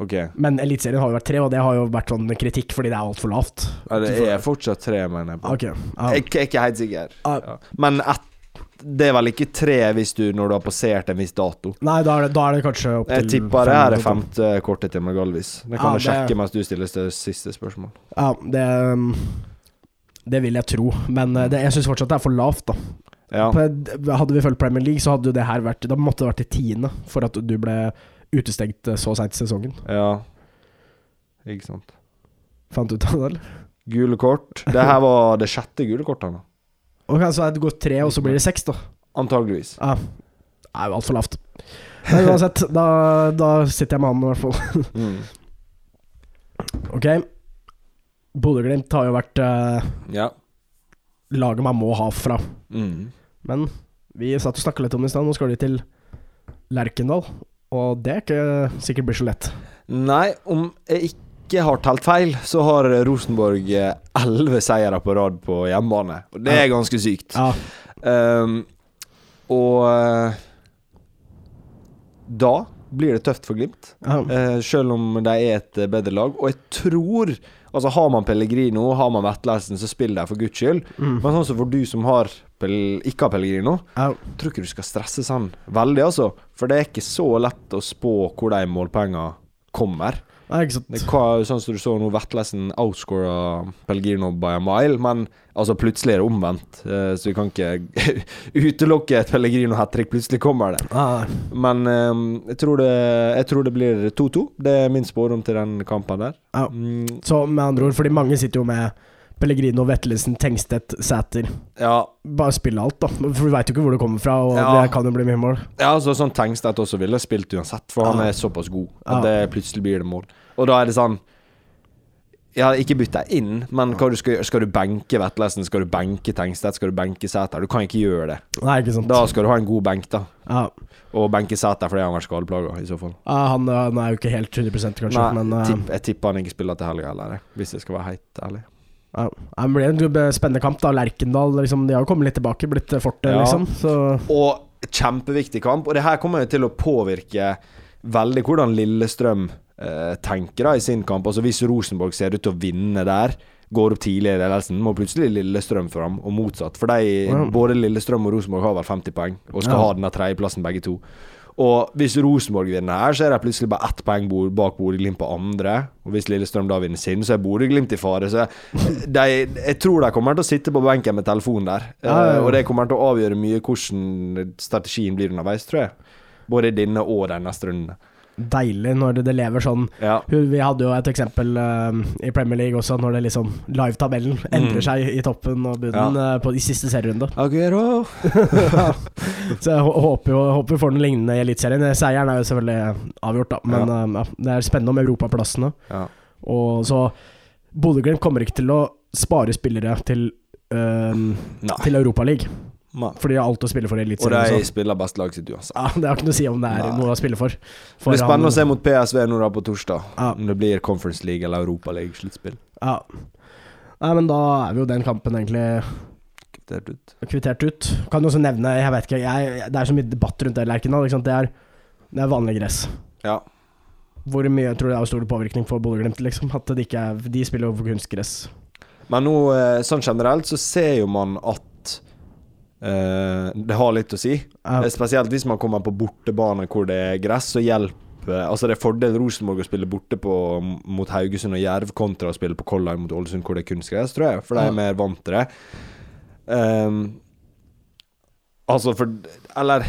[0.00, 0.12] ok.
[0.36, 2.96] Men Eliteserien har jo vært tre, og det har jo vært sånn kritikk fordi det
[2.98, 3.66] er altfor lavt.
[3.90, 5.40] Ja, det er fortsatt tre, mener jeg.
[5.42, 5.52] på.
[5.52, 5.62] Ok.
[5.62, 6.10] Ja.
[6.12, 7.08] Jeg jeg er ikke helt sikker.
[7.24, 7.40] Ah.
[7.44, 7.56] Ja.
[7.76, 8.27] Men ett
[8.82, 11.72] det er vel ikke tre hvis du når du har passert en viss dato.
[11.82, 14.02] Nei, da er, det, da er det kanskje opp til Jeg tipper det her er
[14.04, 14.22] fem.
[14.22, 15.50] femte kortet til Magalvis.
[15.64, 17.90] Det Ja, kan du det- sjekke mens du stiller det siste spørsmål.
[18.16, 19.14] Ja, det um,
[20.28, 22.74] Det vil jeg tro, men uh, det, jeg syns fortsatt det er for lavt, da.
[23.32, 23.50] Ja.
[23.52, 26.40] Hadde vi fulgt Premier League, så hadde jo det her vært Da måtte det vært
[26.46, 27.90] i tiende for at du ble
[28.32, 29.72] utestengt uh, så seint i sesongen.
[29.88, 30.20] ja.
[31.48, 31.92] Ikke sant.
[32.70, 33.40] Fant du ut av det, eller?
[33.88, 34.64] Gule kort.
[34.68, 36.34] Det her var det sjette gule kortet.
[36.34, 36.42] da.
[37.08, 38.74] Ok, Så det gått tre, og så blir det seks, da.
[39.18, 39.76] Antageligvis.
[39.80, 39.94] Ja.
[40.76, 41.38] er jo altfor lavt.
[42.10, 42.84] Men uansett, da,
[43.36, 44.84] da sitter jeg med han i hvert fall.
[44.94, 45.18] Mm.
[46.96, 47.06] Ok.
[48.38, 50.28] Bodø-Glimt har jo vært eh, Ja.
[51.34, 52.38] laget man må ha fra.
[52.72, 53.08] Mm.
[53.48, 53.66] Men
[54.18, 55.26] vi satt og snakka litt om det i stad.
[55.26, 55.78] Nå skal de til
[56.74, 57.24] Lerkendal.
[57.74, 59.50] Og det er ikke sikkert blir så lett.
[59.88, 61.24] Nei, om jeg ikke
[61.56, 66.22] har telt feil, så har Rosenborg eh, elleve seire på rad på hjemmebane.
[66.36, 67.32] Og det er ganske sykt.
[67.38, 67.52] Ja,
[67.98, 68.60] Um,
[69.50, 70.34] og eh,
[72.28, 72.52] da
[72.88, 74.20] blir det tøft for Glimt, ja.
[74.22, 76.36] uh, selv om de er et bedre lag.
[76.36, 77.38] Og jeg tror
[77.68, 80.86] Altså Har man Pellegrino, har man Vetlesen, så spill de for guds skyld.
[80.96, 81.18] Mm.
[81.20, 82.30] Men sånn som for du som har
[82.64, 84.06] ikke har Pellegrino, ja.
[84.40, 86.30] tror ikke du skal stresse sånn veldig, altså.
[86.56, 89.36] For det er ikke så lett å spå hvor de målpengene
[89.76, 90.16] kommer.
[90.48, 91.02] Nei, ikke sant.
[91.10, 93.34] Hva, sånn som du så nå, Vetlesen outscora
[93.88, 95.26] Pellegrino by a mile, men
[95.58, 96.80] altså plutselig er det omvendt.
[96.86, 97.70] Eh, så vi kan ikke
[98.68, 100.10] utelukke et Pellegrino hat trick.
[100.12, 100.86] Plutselig kommer det.
[100.96, 101.26] Ah.
[101.52, 102.24] Men eh,
[102.54, 102.90] jeg, tror det,
[103.42, 104.46] jeg tror det blir 2-2.
[104.68, 106.38] Det er min spådom til den kampen der.
[106.56, 106.66] Ja.
[106.72, 109.04] Mm, Så med andre ord, fordi mange sitter jo med
[109.40, 111.48] Pellegrino, Vettelsen, Tengstedt, Sæter.
[111.78, 113.08] ja, Bare spille alt, da.
[113.08, 114.82] For du veit jo ikke hvor det kommer fra, og Ja.
[114.82, 115.58] det kan jo bli mye mål.
[115.78, 119.20] ja altså, sånn Tengstedt også ville spilt uansett, for han er såpass god at Ja.
[119.22, 120.24] det plutselig blir det mål.
[120.58, 121.18] Og da er det sånn
[122.56, 124.42] Ja, ikke bytt deg inn, men hva du skal?
[124.42, 125.64] Skal du benke Vetlesen?
[125.64, 126.74] Skal du benke Tengstedt?
[126.74, 127.60] Skal du benke Sæter?
[127.60, 128.38] Du kan ikke gjøre det.
[128.64, 129.06] Nei, ikke sant.
[129.06, 130.24] Da skal du ha en god benk, da.
[130.48, 130.64] Ja.
[131.14, 133.14] Og benke Sæter fordi han har vært skadeplaga, i så fall.
[133.28, 135.64] Ja, han, han er jo ikke helt 100 kanskje, Nei, men uh...
[135.68, 138.64] tipp, jeg tipper han ikke spiller til helga heller, hvis jeg skal være helt ærlig.
[139.18, 139.28] Ja.
[139.58, 140.92] Det blir en spennende kamp, da.
[140.94, 143.42] Lerkendal liksom, de har jo kommet litt tilbake, blitt fortet, Ja.
[143.42, 143.66] liksom.
[143.80, 143.92] Så
[144.30, 147.56] Og kjempeviktig kamp, og det her kommer jo til å påvirke
[148.06, 149.48] veldig hvordan Lillestrøm
[149.78, 151.26] eh, tenker da i sin kamp.
[151.26, 153.34] Altså Hvis Rosenborg ser ut til å vinne der,
[153.74, 156.76] går opp tidlig i ledelsen, må plutselig Lillestrøm fram, og motsatt.
[156.80, 157.44] For de, Ja.
[157.52, 159.82] både Lillestrøm og Rosenborg har vel 50 poeng, og skal Ja.
[159.84, 161.00] ha denne tredjeplassen begge to.
[161.58, 165.30] Og hvis Rosenborg vinner her, så er de plutselig bare ett poeng bak Bodø-Glimt på
[165.34, 165.88] andre.
[166.06, 168.28] Og hvis Lillestrøm da vinner sin, så er Bodø-Glimt i fare.
[168.30, 168.44] Så
[169.16, 171.88] de, jeg tror de kommer til å sitte på benken med telefonen der.
[172.06, 172.36] Ja, ja, ja.
[172.36, 176.14] Eh, og det kommer til å avgjøre mye hvordan strategien blir underveis, tror jeg.
[176.48, 177.98] Både i denne og de neste rundene.
[178.38, 179.86] Deilig når det, lever sånn.
[180.02, 180.20] Ja.
[180.30, 181.90] Vi hadde jo et eksempel uh,
[182.24, 184.84] i Premier League også, når det liksom live-tabellen endrer Mm.
[184.84, 187.28] seg i toppen og bunnen eh, på, de siste serierunde.
[187.40, 188.04] Aguero.
[189.62, 191.84] Så jeg håper jo håper vi får noe lignende i Eliteserien.
[191.98, 195.72] Seieren er jo selvfølgelig avgjort, da, men ja, det er spennende om europaplassene.
[195.90, 196.04] Ja.
[196.48, 197.00] Og så
[197.74, 198.80] Bodø-Glimt kommer ikke til å
[199.16, 200.28] spare spillere til,
[200.74, 201.78] uh, Nei.
[201.84, 202.52] til Europaligaen,
[202.98, 204.64] Fordi de har alt å spille for i Og de også.
[204.66, 205.76] spiller best lag sitt uansett.
[205.76, 206.98] Ja, det har ikke noe å si om det er Nei.
[206.98, 207.48] noe å spille for.
[207.48, 207.58] Det
[208.02, 210.04] for blir spennende han- å se mot PSV nå da på torsdag.
[210.18, 210.32] Ja.
[210.32, 212.56] Om det blir Conference League eller Europa League-sluttspill.
[212.82, 212.98] Ja.
[214.00, 215.82] Nei, men da er vi jo den kampen egentlig
[216.68, 217.14] Det er ut.
[217.26, 217.92] kvittert ut.
[218.10, 220.66] Kan du også nevne, jeg vet ikke, jeg, det er så mye debatt rundt det
[220.68, 221.08] Lerkendal.
[221.08, 221.48] Det er,
[222.14, 222.86] det er vanlig gress.
[223.24, 223.40] Ja.
[224.28, 226.20] Hvor mye tror du det har stor påvirkning for Bodø-Glimt?
[226.20, 226.50] Liksom?
[226.54, 228.48] At det ikke er, de spiller over kunstgress.
[229.08, 231.62] Men nå, eh, sånn generelt, så ser jo man at
[232.80, 234.36] det har litt å si.
[234.38, 237.96] Eh, Spesielt hvis man kommer på bortebane hvor det er gress, så hjelper
[238.28, 240.32] Altså Det er fordel Rosenborg å spille borte på,
[240.84, 244.12] mot Haugesund og Jerv kontra å spille på Kollard mot Ålesund hvor det er kunstgress,
[244.12, 244.42] tror jeg.
[244.44, 245.46] For de er mer vant til det.
[246.44, 246.98] Um,
[248.68, 249.14] altså for
[249.56, 249.86] Eller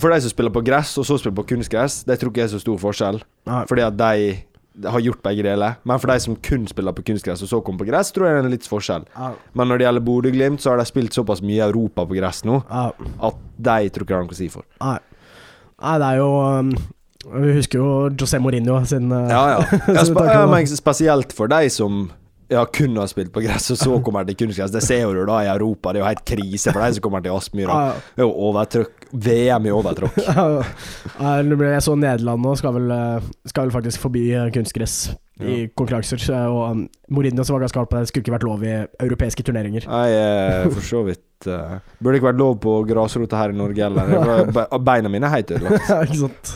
[0.00, 2.48] for de som spiller på gress, og så spiller på kunstgress, det tror ikke jeg
[2.48, 3.20] er så stor forskjell.
[3.68, 4.38] Fordi at de
[4.84, 5.76] har gjort begge deler.
[5.88, 8.36] Men for de som kun spiller på kunstgress, og så kommer på gress, tror jeg
[8.36, 9.04] det er en litt forskjell.
[9.16, 12.42] Ja, Men når det gjelder Bodø-Glimt, så har de spilt såpass mye Europa på gress
[12.48, 12.88] nå ja.
[13.28, 14.66] at de tror ikke det er noe å si for.
[14.80, 14.98] Nei.
[15.82, 16.74] Nei, det er jo um,
[17.32, 19.78] Vi husker jo José Mourinho sin uh, Ja, ja.
[19.96, 22.04] ja, sp spesielt for de som
[22.52, 24.74] ja, kun har spilt på gress, og så kommer til kunstgress.
[24.74, 25.92] Det ser du da i Europa.
[25.92, 27.80] Det er jo helt krise for de som kommer til Aspmyra.
[28.12, 29.08] Det er jo overtrykk.
[29.12, 30.16] VM i overtråkk.
[31.58, 35.10] ble- Jeg så Nederland nå skal vel, uh, skal vel faktisk forbi uh, kunstgress
[35.42, 36.22] i konkurranser.
[36.48, 39.44] Og um, Mourinho som var ganske hard på det, skulle ikke vært lov i europeiske
[39.46, 39.86] turneringer.
[39.90, 43.82] Nei, eh, for så vidt eh, Burde ikke vært lov på grasrota her i Norge
[43.82, 44.52] heller.
[44.84, 45.88] Beina mine er helt ødelagt.
[45.92, 46.54] Ja, ikke sant.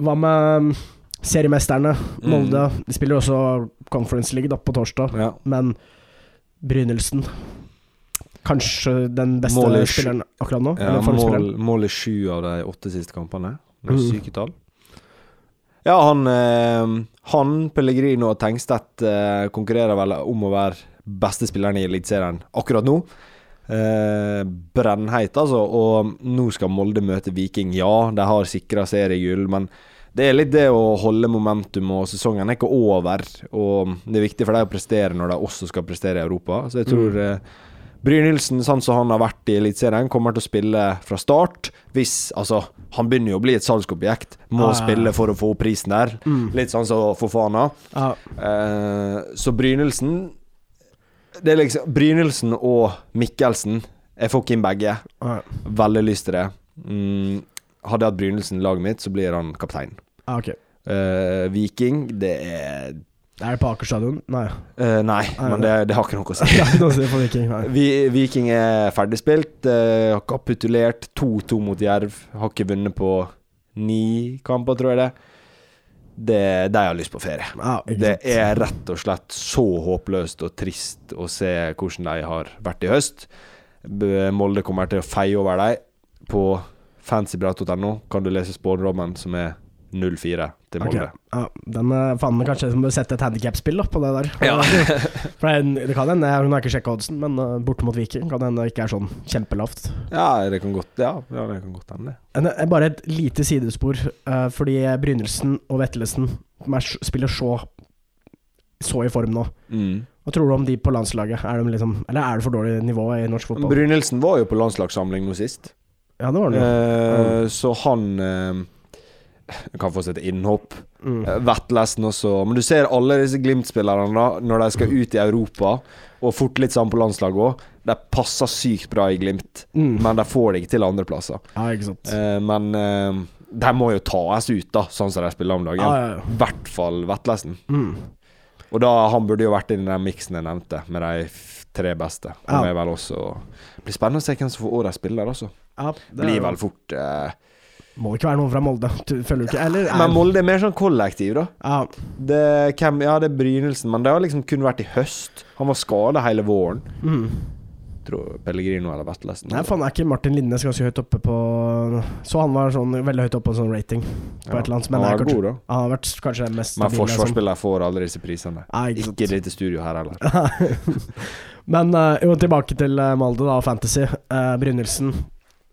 [0.00, 0.72] Hva med um,
[1.22, 2.66] seriemesterne, Molde?
[2.86, 5.32] De spiller også Conference League da, på torsdag, Ja.
[5.44, 5.74] men
[6.60, 7.24] Brynildsen
[8.44, 10.72] Kanskje den beste Mål i spilleren akkurat nå?
[10.80, 11.58] Ja, mål, formspilleren?
[11.60, 13.58] mål i sju av de åtte siste kampene.
[13.84, 13.98] Mm.
[14.00, 14.52] syke tall.
[15.84, 21.76] Ja, han, eh, han Pellegrino og Tengstedt eh, konkurrerer vel om å være beste spilleren
[21.80, 22.98] i Eliteserien akkurat nå.
[23.68, 24.42] Eh,
[24.74, 25.60] brennheit, altså.
[25.60, 27.72] Og nå skal Molde møte Viking.
[27.76, 29.68] Ja, de har sikra seriegull, men
[30.16, 33.22] det er litt det å holde momentum, og sesongen er ikke over.
[33.54, 36.64] Og det er viktig for dem å prestere når de også skal prestere i Europa.
[36.72, 37.58] Så jeg tror eh,
[38.02, 41.68] Brynildsen, sånn som han har vært i Eliteserien, kommer til å spille fra start.
[41.94, 42.62] Hvis Altså,
[42.96, 44.38] han begynner jo å bli et salgsobjekt.
[44.50, 46.14] Må Ah, ja, spille for å få prisen der.
[46.24, 46.46] Mm.
[46.56, 47.68] Litt sånn som Fofana.
[47.94, 48.14] Ah.
[48.38, 50.30] Eh, så Brynildsen
[51.44, 53.82] Det er liksom Brynildsen og Mikkelsen
[54.18, 54.96] Jeg får ikke inn begge.
[55.22, 55.38] Ah.
[55.64, 56.46] Veldig lyst til det.
[56.80, 57.42] Mm,
[57.84, 59.94] hadde jeg hatt Brynildsen i laget mitt, så blir han kaptein.
[60.26, 60.50] Ah, ok.
[60.90, 62.92] uh, Viking, det er
[63.40, 64.18] Er det på Aker stadion?
[64.28, 64.44] Nei.
[64.76, 66.48] Uh, Nei, Nei, men det, det har ikke noe å si.
[66.60, 67.48] Er noe å si for Viking.
[67.72, 69.58] Vi, Viking er ferdigspilt.
[69.64, 72.18] Uh, har kapitulert 2-2 mot Jerv.
[72.36, 73.14] Har ikke vunnet på
[73.80, 74.02] ni
[74.44, 75.10] kamper, tror jeg det.
[76.30, 76.42] det
[76.74, 77.46] de har lyst på ferie.
[77.56, 82.50] Ja, Det er rett og slett så håpløst og trist å se hvordan de har
[82.60, 83.24] vært i høst.
[84.36, 85.80] Molde kommer til å feie over dem.
[86.28, 86.42] På
[87.06, 89.54] fancyprat.no kan du lese spådommen, som er
[89.90, 91.06] 0-4 til Molde.
[91.08, 91.20] Okay.
[91.34, 91.40] Ja,
[91.74, 94.28] den er faen meg kanskje som bør sette et handikapspill på det der.
[94.46, 94.60] Ja.
[95.40, 98.28] For det, det kan hende, hun har ikke sjekka oddsen, men uh, borte mot Viking
[98.30, 99.88] kan hende det ikke er sånn kjempelavt.
[100.12, 102.14] Ja, det kan godt Ja, ja det kan godt hende.
[102.38, 107.56] En, eh, bare et lite sidespor, eh, fordi Brynildsen og Vettelsen er, spiller så
[108.80, 109.42] så i form nå.
[109.68, 110.06] Mm.
[110.24, 111.42] Hva tror du om de på landslaget?
[111.44, 113.72] Er de liksom, eller er det for dårlig nivå i norsk fotball?
[113.72, 115.74] Brynildsen var jo på landslagssamling nå sist.
[116.20, 116.60] Ja, det var det.
[116.60, 118.60] Eh, så han eh,
[119.80, 120.74] kan få seg innhopp.
[121.02, 121.24] Mm.
[121.48, 122.34] Vettlesen også.
[122.46, 124.12] Men du ser alle disse Glimt-spillerne
[124.44, 125.78] når de skal ut i Europa,
[126.20, 127.66] og fort litt sammen på landslaget òg.
[127.88, 129.96] De passer sykt bra i Glimt, Mm.
[130.04, 131.40] men de får det ikke til andreplasser.
[131.56, 132.12] Ja, ikke sant.
[132.12, 135.80] Eh, men eh, de må jo tas ut, da, sånn som de spiller om dagen.
[135.80, 136.20] Ja, ja, ja.
[136.20, 137.56] I hvert fall Vettlesen.
[137.72, 137.94] Mm.
[138.70, 141.24] Og da han burde jo vært i den miksen jeg nevnte, med de
[141.74, 142.34] tre beste.
[142.46, 142.70] Han Ja.
[142.70, 143.24] er vel også
[143.82, 145.48] blir spennende å se hvem som får årets spiller, altså.
[145.80, 147.30] Ja, det Blir vel fort eh,
[148.00, 149.60] Må ikke være noen fra Molde, du- du ikke?
[149.64, 151.46] Eller er- Men Molde er mer sånn kollektiv, da.
[151.64, 151.80] ja,
[152.30, 152.42] Det,
[152.80, 155.44] hvem, ja, det er Brynelsen, men det har liksom kun vært i høst.
[155.58, 156.82] Han var skada hele våren.
[157.02, 157.24] mm.
[158.10, 159.50] Tror Pellegrino eller Vettlesen.
[159.52, 161.34] Nei, faen, er ikke Martin Linnes ganske høyt oppe på
[162.24, 165.02] Så han var sånn veldig høyt oppe på sånn rating på et eller annet, men
[165.04, 165.52] han er kanskje- god, da.
[165.74, 167.10] Han har vært kanskje den mest Men stabile, sånn.
[167.12, 168.64] forsvarsspillere får aldri disse prisene.
[168.72, 169.20] Ja, ikke sant.
[169.20, 170.16] Ikke i dette studioet her heller.
[171.76, 174.06] Men eh, jo, tilbake til uh, Molde, da, Fantasy.
[174.32, 175.12] Uh, Brynildsen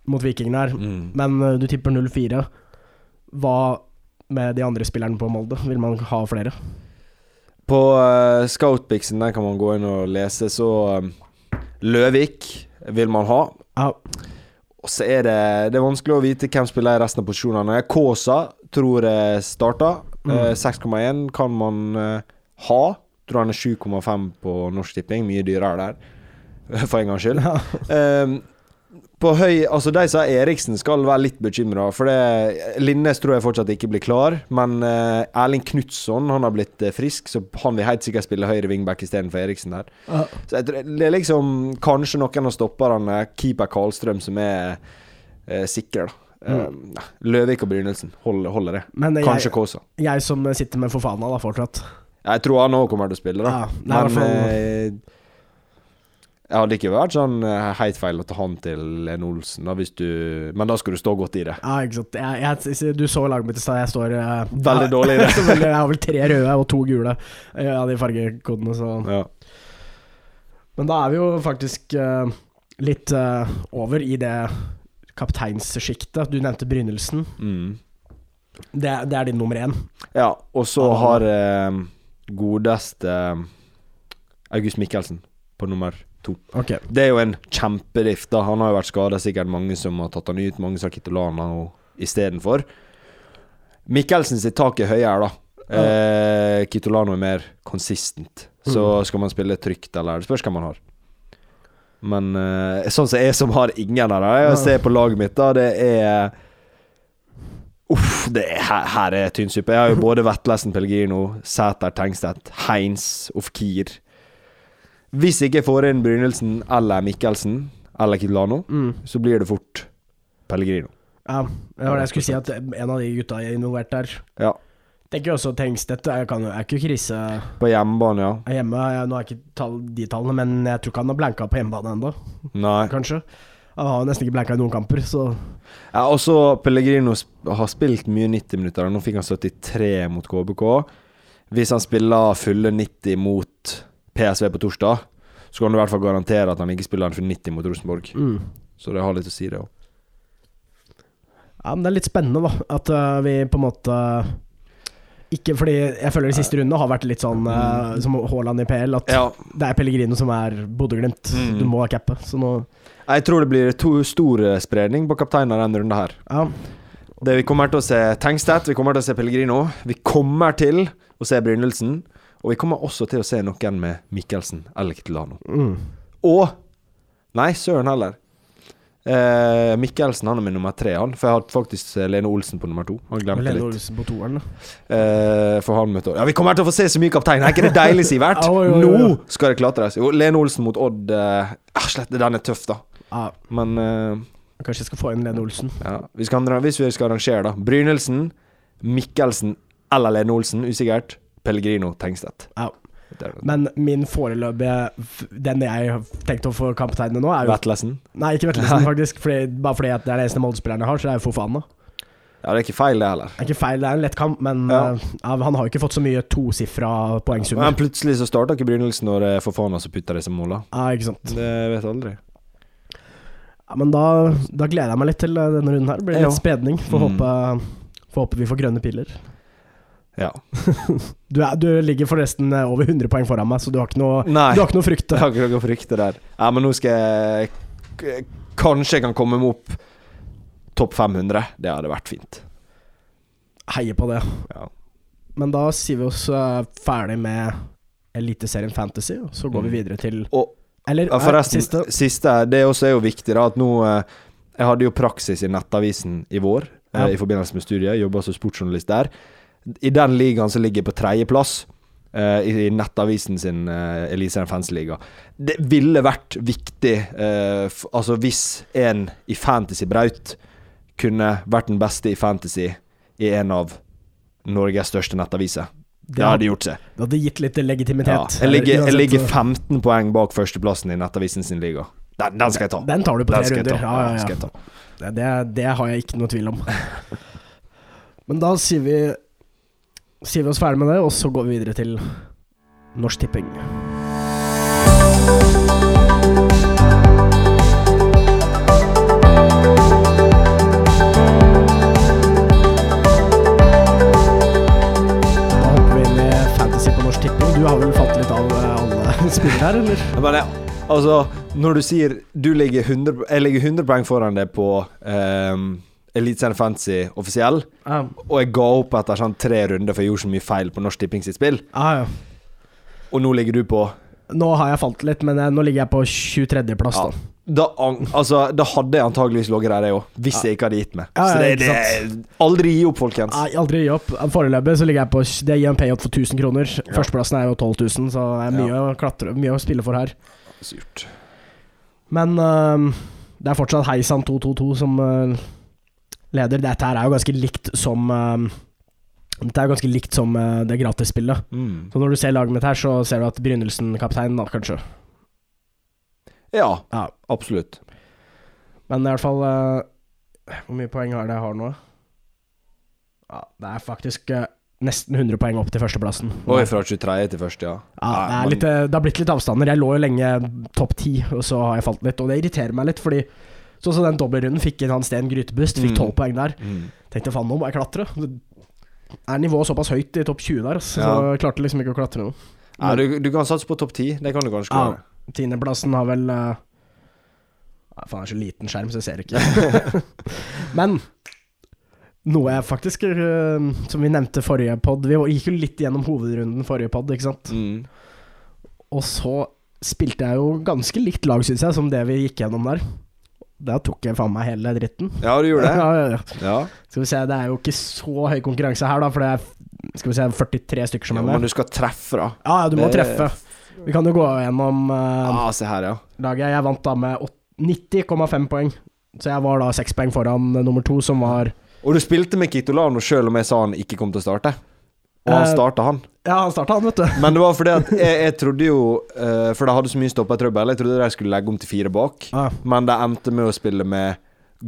[0.07, 0.73] mot Viking der.
[0.73, 1.11] Mm.
[1.17, 2.43] Men eh, du tipper 0-4.
[3.37, 3.59] Hva
[4.33, 5.59] med de andre spillerne på Molde?
[5.67, 6.53] Vil man ha flere?
[7.67, 10.69] På uh, Scoutpixen der kan man gå inn og lese, så
[11.03, 11.11] um,
[11.83, 12.47] Løvik
[12.95, 13.41] vil man ha.
[13.77, 13.91] Ja,
[14.81, 15.39] Og så er det
[15.73, 17.81] Det er vanskelig å vite hvem spiller i resten av posisjonene.
[17.91, 18.37] Kaasa
[18.73, 19.99] tror jeg starter.
[20.23, 20.31] Mm.
[20.31, 22.37] Uh, 6,1 kan man uh,
[22.69, 22.83] ha.
[23.27, 25.27] Tror han er 7,5 på Norsk Tipping.
[25.27, 25.97] Mye dyrere der,
[26.89, 27.43] for en gangs skyld.
[27.91, 28.37] Eh,
[29.21, 33.45] på høy Altså, de sa Eriksen skal være litt bekymra, for det Linnes tror jeg
[33.45, 34.39] fortsatt ikke blir klar.
[34.53, 38.49] Men uh, Erling Knutson han har blitt eh, frisk, så han vil helt sikkert spille
[38.49, 39.89] høyre wingback istedenfor Eriksen der.
[40.05, 40.23] Uh.
[40.45, 41.51] Så jeg tror det er liksom
[41.83, 46.23] kanskje noen av stopperne, keeper Karlstrøm, som er uh, sikre, da.
[46.47, 46.93] Mm.
[47.25, 48.81] Løvik og Brynildsen holder, holder det.
[49.01, 49.79] Men Kanskje jeg, Kåsa.
[49.99, 51.81] jeg som sitter med Fofana da, fortsatt.
[52.27, 53.65] Jeg tror han òg kommer til å spille, da.
[53.65, 55.16] Ja, er Men eh,
[56.47, 59.73] jeg hadde ikke vært sånn eh, helt feil å ta han til en Olsen, da,
[59.75, 60.07] hvis du
[60.55, 61.57] Men da skulle du stå godt i det.
[61.59, 62.15] Ja, ikke sant.
[62.15, 63.81] Jeg, jeg, du så laget mitt i stad.
[63.81, 65.31] Jeg står eh, Veldig dårlig i det.
[65.65, 69.23] jeg har vel tre røde og to gule eh, av de fargekodene, så Ja.
[70.77, 72.29] Men da er vi jo faktisk uh,
[72.85, 74.35] litt uh, over i det
[75.17, 76.29] kapteinssjiktet.
[76.29, 77.23] Du nevnte Brynildsen.
[77.41, 77.71] Mm.
[78.69, 79.73] Det, det er din nummer én.
[80.13, 81.81] ja og så har uh,
[82.29, 83.15] godeste
[84.53, 85.23] August Mikkelsen
[85.57, 86.35] på nummer to.
[86.61, 86.77] Okay.
[86.91, 88.27] Det er jo en kjempediff.
[88.31, 90.59] da Han har jo vært skada, sikkert mange som har tatt han ut.
[90.63, 91.47] Mange som har Kitolana
[91.97, 92.63] istedenfor.
[93.89, 95.31] Mikkelsen sitt tak er høyere, da.
[95.67, 98.47] Eh, Kitolano er mer consistent.
[98.67, 99.05] Så Mm.
[99.05, 100.77] skal man spille trygt, eller Det spørs hva man har.
[102.01, 105.33] Men eh, sånn som jeg som har ingen av dem, jeg ser på laget mitt,
[105.35, 106.31] da, det er
[107.89, 109.71] Uff, det er, her, her er tynnsuppe.
[109.71, 113.93] Jeg har jo både Vetlesen, Pellegrino, Sæter, Tengstedt, Heins, Ofkir.
[115.15, 118.93] Hvis ikke jeg får inn Brynildsen eller Mikkelsen eller Kitolano, Mm.
[119.05, 119.85] så blir det fort
[120.47, 120.87] Pellegrino.
[121.27, 124.09] Ja, det var det jeg skulle si, at en av de gutta er involvert der.
[124.39, 124.53] Ja.
[125.11, 128.31] Tenker også Tengstedt er, kan, jo- er ikke krise På hjemmebane, ja.
[128.45, 128.75] er hjemme.
[128.91, 131.57] Jeg, nå jeg ikke tall, de tallene, men jeg tror ikke han har blanka på
[131.61, 132.13] hjemmebane ennå,
[132.91, 133.21] kanskje.
[133.77, 135.35] Han har nesten ikke blanka i noen kamper, så
[135.93, 137.13] Ja, også Pellegrino
[137.45, 138.89] har spilt mye 90 minutter.
[138.89, 140.63] Nå fikk han 73 mot KBK.
[141.53, 143.83] Hvis han spiller fulle 90 mot
[144.17, 145.05] PSV på torsdag,
[145.49, 148.11] så kan du i hvert fall garantere at han ikke spiller for 90 mot Rosenborg.
[148.15, 148.39] mm.
[148.77, 149.69] Så det har litt å si, det òg.
[151.63, 152.51] Ja, men det er litt spennende, da.
[152.77, 153.95] At uh, vi på en måte
[155.33, 158.67] Ikke fordi jeg føler de siste rundene har vært litt sånn uh, som Haaland i
[158.69, 159.25] PL, at Ja.
[159.51, 161.33] det er Pellegrino som er Bodø-Glimt.
[161.33, 161.57] Mm.
[161.59, 162.15] Du må cappe.
[162.23, 162.53] Så nå
[163.07, 166.13] Jeg tror det blir to stor eh, spredning på kapteinen denne runden her.
[166.29, 166.45] Ja.
[167.23, 169.59] Det Vi kommer til å se Tengstedt, vi kommer til å se Pellegrino.
[169.89, 170.85] Vi kommer til
[171.17, 172.03] å se Brynildsen.
[172.43, 175.39] Og vi kommer også til å se noen med Mikkelsen eller Kitolano.
[175.47, 175.75] Mm.
[176.27, 176.47] Og
[177.37, 178.15] Nei, søren heller.
[179.07, 181.13] Eh, Mikkelsen han er min nummer tre, han.
[181.15, 182.97] For jeg har faktisk Lene Olsen på nummer to.
[183.11, 183.67] Han glemte Lene litt.
[183.67, 184.39] Olsen på toeren.
[184.39, 184.63] da.
[184.95, 187.43] Eh, for han møtte Ja, vi kommer til å få se så mye kaptein!
[187.45, 188.41] Er ikke det deilig, Sivert?
[188.47, 189.99] Ja, jo, jo, Nå skal det klatres!
[189.99, 192.81] Jo, Lene Olsen mot Odd eh, ah, Slett, den er tøff, da.
[193.15, 193.29] Ah.
[193.53, 194.25] Men eh,
[194.65, 195.71] kanskje jeg skal få inn Lene Olsen.
[195.85, 197.55] ja, vi skal, hvis vi skal arrangere, da.
[197.69, 198.27] Brynildsen,
[198.83, 199.55] Mikkelsen
[199.93, 201.19] eller Lene Olsen, usikkert.
[201.47, 202.49] Pellegrino Tengstedt.
[202.59, 202.67] Ja.
[203.47, 204.89] Men min foreløpige
[205.31, 207.93] Den jeg har tenkt å få kamptegne nå, er jo Vetlesen.
[208.19, 209.21] Nei, ikke Vettlesen, faktisk.
[209.23, 211.63] Fordi, bare fordi det er den eneste Molde-spilleren jeg har, så det er jo Fofana.
[212.43, 213.31] Ja, det er ikke feil, det heller.
[213.33, 214.81] Det er ikke feil, det er en lett kamp, men Ja.
[214.93, 216.91] uh, han har jo ikke fått så mye tosifra
[217.25, 217.63] poengsummer.
[217.65, 220.61] Men plutselig så starta ikke Brynildsen når det er Fofana som putter disse måla.
[220.75, 221.23] Ja, ikke sant.
[221.33, 222.13] Det vet jeg aldri.
[223.67, 224.03] Ja, men da,
[224.51, 225.99] da gleder jeg meg litt til eh, denne runden her.
[225.99, 226.35] Det blir litt Ja.
[226.37, 226.77] spredning.
[226.91, 227.17] Får Mm.
[227.17, 227.31] håpe,
[228.13, 229.11] får håpe vi får grønne piler.
[230.17, 230.31] Ja.
[231.29, 233.99] Du, er, du ligger forresten eh, over 100 poeng foran meg, så du har ikke
[233.99, 234.53] noe, Nei.
[234.55, 235.15] du har ikke noe å frykte.
[235.17, 236.19] Jeg har ikke noe å frykte der.
[236.39, 237.49] Ja, men nå skal
[238.01, 238.23] jeg
[238.57, 239.73] Kanskje jeg kan komme meg opp
[240.77, 241.41] topp 500.
[241.61, 242.39] Det hadde vært fint.
[243.75, 244.21] Heier på det.
[244.53, 244.67] Ja.
[245.37, 247.57] Men da sier vi oss eh, ferdig med
[248.17, 249.75] Eliteserien Fantasy, og så går vi Mm.
[249.75, 250.53] videre til Og
[250.89, 251.83] Eller ja, forresten, siste.
[251.91, 252.37] siste.
[252.49, 254.03] Det også er jo viktig, da, at nå eh,
[254.57, 257.07] Jeg hadde jo praksis i Nettavisen i vår eh, Ja.
[257.13, 257.99] i forbindelse med studiet.
[257.99, 259.09] Jobba som sportsjournalist der.
[259.81, 261.65] I den ligaen så ligger på tredjeplass.
[262.15, 264.97] Uh, I i Nettavisen sin uh, Eliteserien Fantasy-liga.
[265.35, 270.37] Det ville vært viktig uh, Altså hvis en i Fantasy Braut
[270.97, 272.71] kunne vært den beste i Fantasy
[273.19, 273.75] i en av
[274.47, 275.67] Norges største nettaviser.
[276.07, 276.87] Det hadde gjort seg.
[276.95, 278.15] Det hadde gitt litt legitimitet.
[278.15, 278.45] Ja.
[278.45, 281.85] Jeg, ligger, jeg ligger 15 poeng bak førsteplassen i Nettavisen sin liga.
[282.17, 282.81] Den, den skal jeg ta.
[282.87, 283.81] Den tar du på tre runder.
[283.83, 284.51] Ja, ja, ja.
[284.97, 286.63] Det, det, det har jeg ikke noe tvil om.
[288.31, 288.97] Men da sier vi
[290.25, 291.91] Sier vi oss ferdig med det, og så går vi videre til
[292.97, 293.45] Norsk Tipping.
[307.57, 310.35] Du har vel fått litt av eh, alle spillere her, eller?
[310.37, 311.15] Jeg, altså,
[311.57, 315.65] når du sier du ligger 100, Jeg ligger 100 poeng foran deg på um,
[316.15, 320.23] Eliteserien Fantasy offisiell, Ja, og jeg ga opp etter sånn tre runder for jeg gjorde
[320.25, 322.03] så mye feil på Norsk Tipping sitt spill, ja.
[322.03, 322.05] ja.
[323.11, 323.85] og nå ligger du på
[324.35, 327.11] Nå har jeg falt litt, men jeg, nå ligger jeg på 23.-plass, Ja.
[327.47, 327.67] da.
[327.77, 330.41] da, altså, da hadde jeg antageligvis ligget der, jeg òg, hvis Ja.
[330.49, 331.07] jeg ikke hadde gitt meg.
[331.15, 333.31] Ja, så ja, det, det Aldri gi opp, folkens.
[333.37, 334.09] Nei, aldri gi opp.
[334.33, 336.73] Foreløpig så ligger jeg på Det gir en payout for 1000 kroner.
[336.91, 339.95] Førsteplassen er jo 12 000, så det er mye, å, klatre, mye å spille for
[339.95, 340.11] her.
[340.59, 341.05] Surt.
[342.11, 342.91] Men uh,
[343.39, 345.37] det er fortsatt Heisan 222 som øh,
[346.35, 346.59] leder.
[346.63, 348.49] Dette her er jo ganske likt som øhm,
[349.37, 351.43] Dette er jo ganske likt som øh, det gratisspillet.
[351.53, 351.91] Mm.
[351.93, 354.79] Så når du ser laget mitt her, så ser du at Brynildsen-kaptein, da, kanskje.
[356.55, 357.07] Ja, Ja.
[357.29, 357.79] absolutt.
[358.89, 359.81] Men i hvert fall øh,
[360.65, 361.73] Hvor mye poeng har det jeg har nå?
[363.27, 364.45] Ja, det er faktisk øh,
[364.87, 366.29] nesten 100 poeng opp til førsteplassen.
[366.47, 367.27] Oi, fra 23.
[367.33, 367.73] til første, ja.
[368.01, 369.67] Ja, det, er litt, eh, det har blitt litt avstander.
[369.73, 370.29] Jeg lå jo lenge
[370.77, 372.21] topp ti, og så har jeg falt litt.
[372.23, 373.19] Og det irriterer meg litt, fordi
[373.83, 375.97] sånn som den dobbeltrunden fikk sted Sten Grytebust, fikk Mm.
[375.99, 376.55] tolv poeng der.
[376.59, 376.91] Mm.
[377.13, 378.05] Tenkte faen, nå må jeg klatre.
[378.15, 378.29] Det
[379.27, 381.15] er nivået såpass høyt i topp 20 der, så, Ja.
[381.15, 382.33] så klarte liksom ikke å klatre noe.
[382.79, 384.19] Ja, du, du kan satse på topp 10.
[384.21, 384.85] Det kan du kanskje Ja.
[384.93, 385.03] klare.
[385.33, 386.55] Tiendeplassen har vel uh,
[388.07, 390.03] Faen, det er så liten skjerm, så jeg ser ikke.
[390.77, 390.99] Men
[392.27, 396.63] noe jeg faktisk uh, Som vi nevnte forrige pod Vi gikk jo litt gjennom hovedrunden
[396.67, 397.49] forrige pod, ikke sant?
[397.51, 397.85] Mm.
[398.91, 399.47] Og så
[399.83, 402.79] spilte jeg jo ganske likt lag, syns jeg, som det vi gikk gjennom der.
[403.59, 405.09] Da tok jeg faen meg hele dritten.
[405.23, 405.77] Ja, du gjorde det?
[405.81, 406.19] ja, ja, ja.
[406.45, 406.57] Ja.
[406.91, 409.97] Skal vi se, det er jo ikke så høy konkurranse her, da, for det er
[409.97, 412.27] skal vi se, 43 stykker som ja er men du skal treffe, da.
[412.45, 413.31] Ja, ja, du må Det- treffe.
[413.87, 415.95] Vi kan jo gå gjennom uh, Ah, se her, ja.
[416.19, 416.49] laget.
[416.51, 417.27] Jeg vant da med
[417.61, 418.71] 90,5 poeng.
[419.21, 421.51] Så jeg var da seks poeng foran eh, nummer to, som var
[421.85, 424.51] Og du spilte med Kitolano sjøl om jeg sa han ikke kom til å starte.
[425.27, 425.99] Og han Eh, starta, han.
[426.27, 427.05] Ja, han starta, han, vet du.
[427.23, 428.79] Men det var fordi at jeg, jeg trodde jo
[429.15, 430.71] eh, For de hadde så mye stoppetrøbbel.
[430.73, 432.29] Jeg trodde de skulle legge om til fire bak.
[432.35, 434.17] Ah, Men de endte med å spille med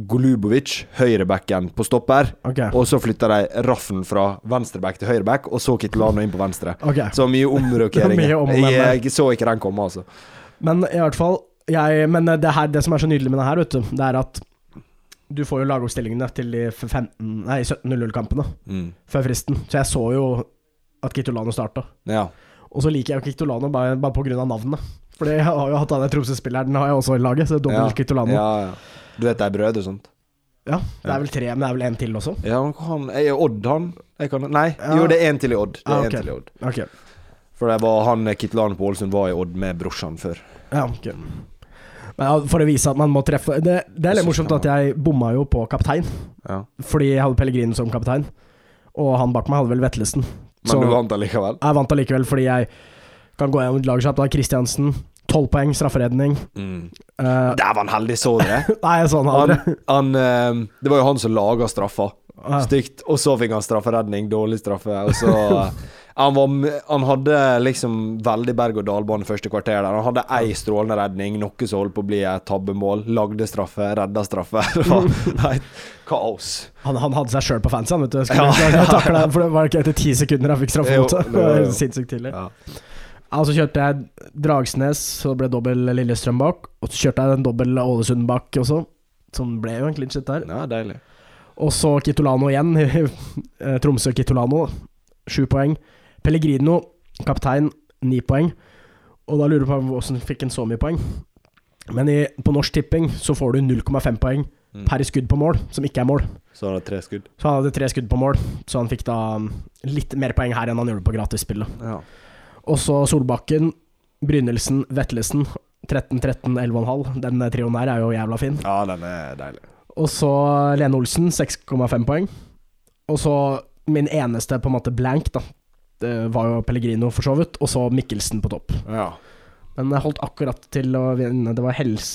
[0.06, 2.28] Golubovic, høyrebacken, på stopper.
[2.46, 2.60] ok.
[2.78, 6.76] Og så flytta de Raffen fra venstreback til høyreback, og så Kitolano inn på venstre.
[6.80, 7.00] ok.
[7.16, 8.36] Så mye omrokeringer.
[8.70, 10.04] Jeg, jeg så ikke den komme, altså.
[10.62, 13.46] Men i hvert fall jeg, Men det, her, det som er så nydelig med det
[13.48, 14.40] her, vet du, det er at
[15.30, 18.92] Du får jo lagoppstillingene til de 17-0-kampene Mm.
[19.06, 20.24] før fristen, så jeg så jo
[21.02, 21.84] at Kitolano starta.
[22.04, 22.28] Ja.
[22.70, 24.80] Og så liker jeg jo Kitolano bare, bare av navnet.
[25.18, 27.96] For jeg har jo hatt han Tromsø-spilleren, har jeg også i laget, så dobbelt ja.
[27.96, 28.32] Kitolano.
[28.32, 28.48] Ja.
[28.60, 28.72] Ja.
[29.18, 30.08] Du vet det er brødre og sånt?
[30.68, 30.78] Ja.
[31.02, 32.34] det er vel tre, men det er vel en til også?
[32.46, 33.92] Ja, han Er Odd han?
[34.20, 35.80] Jeg kan, nei, jo, det er en til i Odd.
[35.80, 36.10] Det er okay.
[36.10, 36.50] en til i Odd.
[36.70, 36.86] Okay.
[37.56, 40.40] For det var han Kitolano på Ålesund var i Odd med brorsan før.
[40.70, 41.10] Ja, ok.
[42.20, 45.30] For å vise at man må treffe Det, det er litt morsomt at jeg bomma
[45.32, 46.04] jo på kaptein,
[46.48, 46.58] Ja.
[46.84, 48.26] fordi jeg hadde Pellegrino som kaptein.
[49.00, 50.24] Og han bak meg hadde vel Vettelsen.
[50.68, 51.56] Men du vant allikevel?
[51.62, 52.68] Jeg vant allikevel fordi jeg
[53.40, 54.18] kan gå gjennom et lag kjapt.
[54.20, 54.90] Da Kristiansen,
[55.30, 56.34] tolv poeng, strafferedning.
[56.58, 56.90] Mm.
[57.16, 58.58] Uh, Der var han heldig, så det?
[58.84, 59.76] nei, så Han, aldri.
[59.88, 62.10] han, eh, det var jo han som laga straffa.
[62.66, 63.02] Stygt.
[63.08, 64.92] Og så fikk han strafferedning, dårlig straffe.
[65.08, 65.32] Og så
[66.20, 69.88] han, var, han hadde liksom veldig berg-og-dal-bane første kvarter der.
[69.88, 73.06] Han hadde ei strålende redning, noe som holdt på å bli et tabbemål.
[73.16, 74.64] Lagde straffe, redda straffe.
[74.76, 75.54] Det var nei,
[76.08, 76.50] kaos.
[76.84, 78.20] Han, han hadde seg sjøl på fancy, han, vet du.
[78.36, 78.46] Ja.
[78.52, 82.12] jeg taklet, for det var ikke etter ti sekunder han fikk straffe det Det Sinnssykt
[82.12, 82.34] tidlig.
[82.36, 82.48] Ja.
[83.30, 86.66] Ja, så kjørte jeg Dragsnes, så ble dobbel Lillestrøm bak.
[86.82, 88.82] Og så kjørte jeg en dobbel Ålesund bak også,
[89.36, 90.44] som ble jo en clinch der.
[90.50, 90.98] ja, deilig.
[91.60, 92.74] Og så Kitolano igjen.
[93.60, 94.64] Eh, Tromsø-Kitolano,
[95.28, 95.74] sju poeng.
[96.22, 96.80] Pellegrino,
[97.26, 97.70] kaptein,
[98.02, 98.52] ni poeng.
[99.30, 100.98] Og da lurer du på hvordan fikk han så mye poeng.
[101.94, 104.84] Men i, på Norsk Tipping så får du 0,5 poeng Mm.
[104.86, 106.20] per skudd på mål, som ikke er mål.
[106.54, 107.24] Så han hadde tre skudd.
[107.42, 108.36] Så han hadde tre skudd på mål,
[108.70, 109.48] så han fikk da um,
[109.82, 111.66] litt mer poeng her enn han gjorde på gratisspillet.
[111.82, 111.96] Ja.
[112.70, 113.72] Og så Solbakken,
[114.22, 115.42] Brynildsen, Vetlesen.
[115.90, 117.18] 13, 13, 11,5.
[117.24, 118.60] Den eh, trioen her er jo jævla fin.
[118.62, 119.64] ja, den er deilig.
[119.98, 120.30] Og så
[120.78, 122.28] Lene Olsen, 6,5 poeng.
[123.10, 123.34] Og så
[123.90, 125.42] min eneste på en måte blank, da.
[126.00, 127.58] Det var jo Pellegrino, for så vidt.
[127.60, 128.72] Og så Mikkelsen på topp.
[128.88, 129.12] Ja.
[129.76, 131.54] Men jeg holdt akkurat til å vinne.
[131.56, 132.10] Det var hels...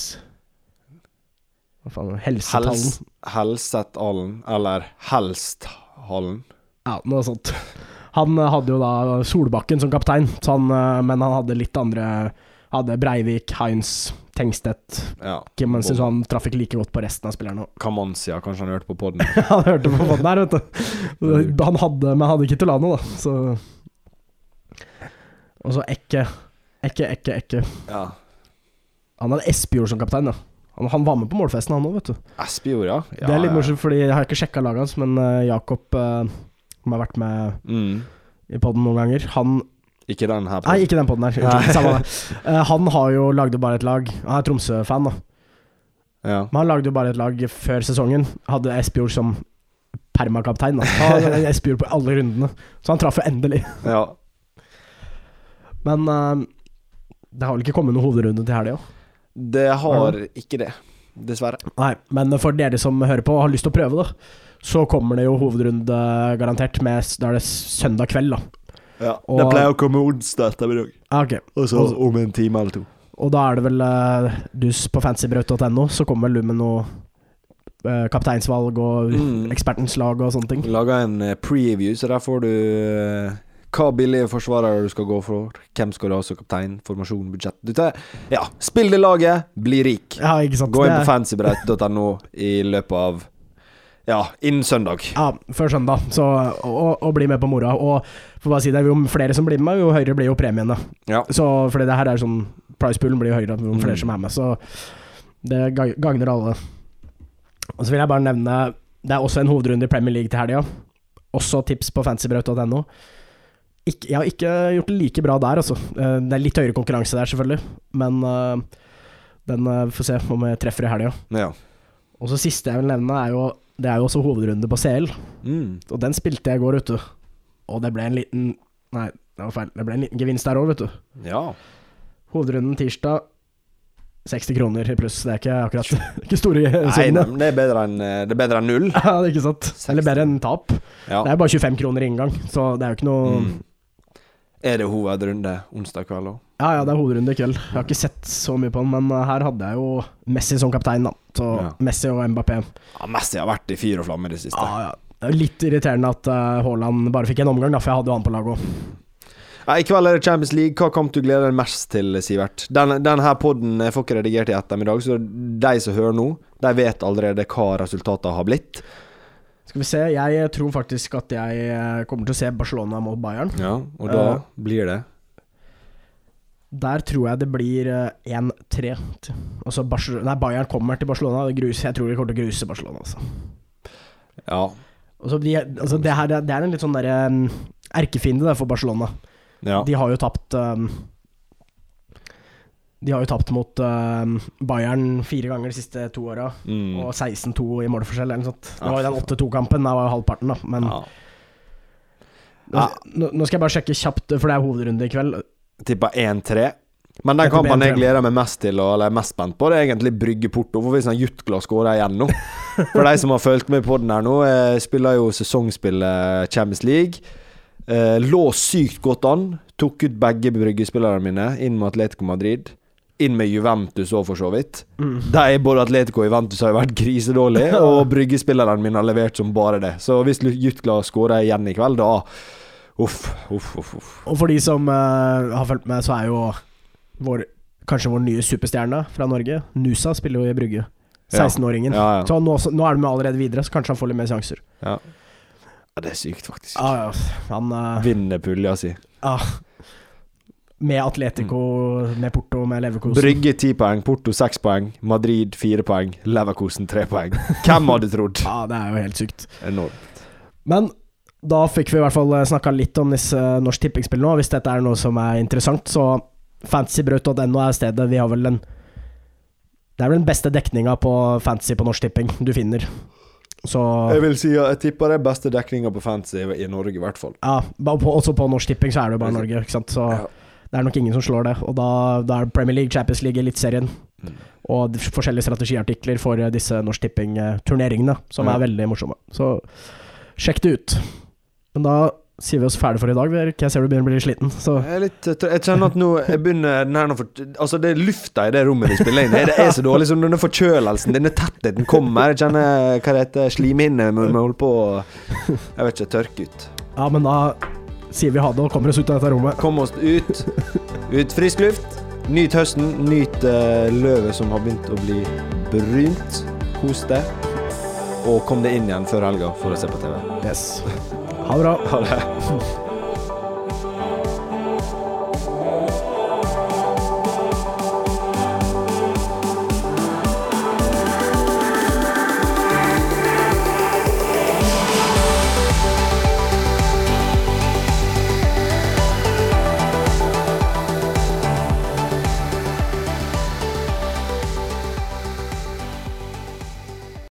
[1.86, 2.16] Hva faen?
[2.18, 2.74] Helsetallen.
[2.74, 6.40] Hels, Helsethallen, eller Helsthallen.
[6.86, 7.52] Ja, noe sånt.
[8.16, 11.78] Han eh, hadde jo da Solbakken som kaptein, så han, eh, men han hadde litt
[11.78, 12.32] andre
[12.74, 15.38] Hadde Breivik, Heinz, Tengstedt Ja.
[15.56, 17.68] Kimmensen, så han traff ikke like godt på resten av spillerne.
[17.80, 19.22] Kamansia, kanskje han hørte på poden.
[19.52, 21.62] han hørte på podden her, vet du.
[21.62, 23.36] Han hadde, men han hadde ikke Tulano, da, så
[25.66, 26.22] Og så Ekke.
[26.86, 27.62] Ekke, Ekke, Ekke.
[27.90, 28.04] Ja.
[29.20, 30.34] Han hadde Espejord som kaptein, da.
[30.76, 32.34] Han, han var med på målfesten, han òg, vet du.
[32.44, 32.98] Espejord, ja.
[33.16, 33.22] ja.
[33.26, 36.28] det er litt morsomt, fordi jeg har ikke sjekka laget hans, men eh, Jakob, uh,
[36.82, 37.94] som har vært med Mm.
[38.52, 39.56] i podden noen ganger, han
[40.06, 40.60] Ikke den her.
[40.60, 41.72] på- Nei, ikke den podden her.
[41.72, 42.04] Samme det.
[42.44, 44.06] Uh, han har jo lagd bare et lag.
[44.26, 45.14] Han er Tromsø-fan, da.
[46.26, 46.38] Ja.
[46.52, 48.26] Men han lagde jo bare et lag før sesongen.
[48.50, 49.32] Hadde Espejord som
[50.16, 50.76] permakaptein.
[50.78, 50.84] da.
[51.00, 52.48] Han hadde Espejord på alle rundene.
[52.82, 53.64] Så han traff jo endelig.
[53.84, 54.04] ja.
[55.86, 56.44] Men eh,
[57.36, 58.76] det har vel ikke kommet noen hovedrunde til helga?
[59.36, 60.70] Det har ikke det.
[61.16, 61.56] Dessverre.
[61.80, 64.34] Nei, men for dere som hører på og har lyst til å prøve, da,
[64.66, 65.96] så kommer det jo hovedrunde
[66.40, 66.80] garantert.
[66.84, 68.40] Med, da er det søndag kveld, da.
[69.00, 69.14] Ja.
[69.28, 70.92] Og- det pleier å komme onsdag ettermiddag.
[71.12, 71.40] Okay.
[71.56, 72.84] Og så om en time eller to.
[73.16, 76.82] Og da er det vel uh, dus på fancybraut.no, så kommer vel du med noe
[77.86, 79.46] uh, kapteinsvalg og Mm.
[79.54, 80.64] ekspertens lag og sånne ting.
[80.68, 83.32] Laga en preview, så der får du eh,
[83.76, 85.50] hva billige forsvarere du skal gå for.
[85.76, 87.56] Hvem skal du ha som kaptein, formasjon, budsjett.
[87.64, 87.96] Du tar,
[88.32, 90.18] ja, spill det laget, bli rik.
[90.20, 90.72] Ja, ikke sant.
[90.74, 93.24] Gå inn på fancybreit.no fancybrett.no i løpet av
[94.06, 95.02] Ja, innen søndag.
[95.16, 96.04] Ja, før søndag.
[96.14, 97.72] Så og, og bli med på moroa.
[97.74, 98.04] Og
[98.38, 100.76] for bare å si det, jo flere som blir med, jo høyere blir jo premiene.
[101.10, 101.24] Ja.
[101.26, 101.42] Så
[101.74, 102.44] fordi det her er sånn
[102.78, 104.00] Pricepoolen blir jo høyere jo flere Mm.
[104.04, 104.56] som er med, så
[105.42, 106.54] det ga- gagner alle.
[107.78, 108.74] Og så vil jeg bare nevne
[109.06, 110.62] Det er også en hovedrunde i Premier League til helga.
[111.34, 112.84] Også tips på fancybraut.no.
[113.86, 115.76] Ikke, jeg har ikke gjort det like bra der, altså.
[115.94, 117.60] Eh, Det er litt høyere konkurranse der, selvfølgelig,
[117.94, 118.64] men eh,
[119.46, 121.12] den eh, får se om jeg treffer i helga.
[121.30, 121.52] ja.
[122.16, 123.42] Og så siste jeg vil nevne, er jo
[123.76, 125.04] Det er jo også hovedrunde på CL.
[125.44, 125.80] Mm.
[125.92, 126.96] Og den spilte jeg i går, vet du.
[127.68, 128.46] Og det ble en liten
[128.96, 129.68] Nei, det var feil.
[129.76, 130.88] Det ble en liten gevinst der òg, vet du.
[131.28, 131.42] ja.
[132.32, 133.20] Hovedrunden tirsdag
[134.26, 135.20] 60 kroner i pluss.
[135.28, 135.92] Det er ikke akkurat
[136.24, 137.36] ikke store Nei, nei, summene.
[137.44, 138.88] det er bedre enn eh, Det er bedre enn null.
[138.96, 139.68] Ja, det er ikke sant.
[139.92, 140.72] Eller bedre enn tap.
[141.06, 141.20] Ja.
[141.20, 143.54] Det er bare 25 kroner i inngang, så det er jo ikke noe Mm.
[144.64, 146.36] Er det hovedrunde onsdag kveld òg?
[146.62, 147.58] Ja ja, det er hovedrunde i kveld.
[147.58, 149.88] Jeg har ikke sett så mye på den, men uh, her hadde jeg jo
[150.32, 151.12] Messi som kaptein, da.
[151.36, 151.70] Så Ja.
[151.84, 152.62] Messi og Mbappé.
[152.96, 154.56] Ja, Messi har vært i fyr og flamme i det siste.
[154.62, 154.94] Ja, ja.
[155.16, 158.12] Det er litt irriterende at uh, Haaland bare fikk en omgang, da, for jeg hadde
[158.12, 158.96] jo han på laget òg.
[159.66, 160.76] Ja, I kveld er det Champions League.
[160.78, 162.68] Hva kamp du gleder deg mest til, Sivert?
[162.70, 166.26] Den, her podden jeg får ikke redigert i ettermiddag, så de som hører nå,
[166.62, 168.80] de vet allerede hva resultatene har blitt.
[169.66, 173.18] Skal vi se, jeg tror faktisk at jeg uh, kommer til å se Barcelona mot
[173.20, 173.50] Bayern.
[173.58, 175.00] Ja, og da uh, blir det
[176.86, 178.94] Der tror jeg det blir eh, 1-3.
[179.66, 179.82] Altså
[180.22, 181.46] nei, Bayern kommer til Barcelona.
[181.48, 183.02] Det grus, jeg tror de kommer til å gruse Barcelona.
[183.02, 183.18] Altså.
[184.44, 184.62] Ja.
[185.16, 187.18] Altså, de, altså det, her, det er en litt sånn derre
[187.96, 189.08] erkefiende der for Barcelona.
[189.64, 189.80] ja.
[189.86, 190.90] De har jo tapt um,
[193.06, 196.48] De har jo tapt mot uh, Bayern fire ganger de siste to åra.
[196.66, 197.04] Mm.
[197.04, 198.72] Og 16-2 i målforskjell eller noe sånt.
[198.80, 200.72] Det var jo den 8-2-kampen, der var jo halvparten, da.
[200.74, 201.02] Men ja.
[202.74, 205.38] nå, nå, nå skal jeg bare sjekke kjapt, for det er hovedrunde i kveld.
[205.86, 206.66] Tippa 1-3.
[207.24, 209.86] Men den kampen jeg gleder meg mest til, eller er mest spent på, det er
[209.86, 210.82] egentlig Brygge Porto.
[210.84, 212.28] For hvis Jutkla skårer igjen nå
[212.92, 216.84] For de som har fulgt med på den her nå, eh, spiller jo sesongspillet Champions
[216.84, 217.22] League.
[217.86, 219.46] Eh, lå sykt godt an.
[219.80, 222.74] Tok ut begge Brygge-spillerne mine, inn mot Atletico Madrid.
[223.22, 224.82] Inn med Juventus òg, for så vidt.
[225.00, 225.16] Mm.
[225.32, 229.54] De, både Atletico og Juventus har jo vært grisedårlige, og Brygge-spilleren mine har levert som
[229.56, 229.94] bare det.
[230.04, 232.20] Så hvis Jutgla skårer igjen i kveld, da
[232.96, 233.94] Uff, uff, uff.
[233.98, 234.12] uff.
[234.24, 236.38] Og for de som uh, har fulgt med, så er jo
[237.26, 237.42] vår,
[237.88, 240.86] kanskje vår nye superstjerne fra Norge, Nusa, spiller jo i Brygge.
[241.32, 241.92] 16-åringen.
[241.92, 242.24] Ja, ja.
[242.26, 244.62] Så nå, nå er de med allerede videre, så kanskje han får litt mer sjanser.
[244.80, 244.96] Ja.
[245.66, 246.78] ja, det er sykt, faktisk.
[246.80, 247.36] Ah, ja.
[247.50, 248.94] Han uh, Vinner pulja si.
[249.20, 249.38] ja.
[250.78, 251.58] Med Atletico,
[252.20, 253.16] med Porto, med Leverkosen.
[253.16, 257.32] Brygge ti poeng, Porto seks poeng, Madrid fire poeng, Leverkosen tre poeng.
[257.64, 258.42] Hvem hadde trodd?
[258.44, 259.46] Ja, det er jo helt sykt.
[259.64, 260.20] Enormt.
[260.68, 260.90] Men
[261.46, 264.34] da fikk vi i hvert fall snakka litt om disse Norsk Tippingspill nå.
[264.36, 266.18] Hvis dette er noe som er interessant, så
[266.68, 268.08] fantasybrøt.no er stedet.
[268.10, 268.60] Vi har vel den
[269.96, 272.84] Det er vel den beste dekninga på fantasy på Norsk Tipping du finner.
[273.64, 273.80] Så
[274.12, 277.00] Jeg vil si at jeg tipper det er beste dekninga på fantasy i Norge, i
[277.00, 277.32] hvert fall.
[277.40, 279.88] Ja, også på Norsk Tipping så er det jo bare Norge, ikke sant.
[279.94, 280.26] Så Ja.
[280.70, 281.56] Det er nok ingen som slår det.
[281.62, 281.88] Og da,
[282.26, 284.32] da er Premier League, Champions League, Eliteserien Mm.
[284.72, 288.54] og forskjellige strategiartikler for eh, disse Norsk Tipping-turneringene, som Ja.
[288.56, 289.14] er veldig morsomme.
[289.30, 289.60] Så
[290.40, 290.94] sjekk det ut.
[291.74, 291.96] Men da
[292.40, 294.50] sier vi oss ferdig for i dag, Jeg ser du begynner å bli litt sliten,
[294.50, 297.26] så Jeg, er litt, jeg kjenner at nå Jeg begynner den her nå for,
[297.60, 299.44] Altså, det er lufta i det rommet vi spiller inn i.
[299.44, 300.06] Det er så dårlig.
[300.08, 302.32] som denne forkjølelsen, denne tettheten kommer.
[302.32, 305.04] Jeg kjenner hva det heter, slimhinne vi holder på å
[305.76, 306.68] Jeg vet ikke, tørke ut.
[306.96, 307.54] Ja, men da
[308.16, 309.58] sier vi ha det og kommer oss ut av dette rommet.
[309.60, 310.44] Kom oss ut.
[311.12, 312.00] Ut frisk luft.
[312.32, 312.94] Nyt høsten.
[313.06, 315.20] Nyt eh, løvet som har begynt å bli
[315.74, 316.40] brunt.
[316.80, 317.22] Kos deg.
[318.26, 320.16] Og kom deg inn igjen før helga for å se på TV.
[320.46, 320.66] Yes.
[321.46, 321.78] Ha det bra.
[321.92, 322.85] Ha det.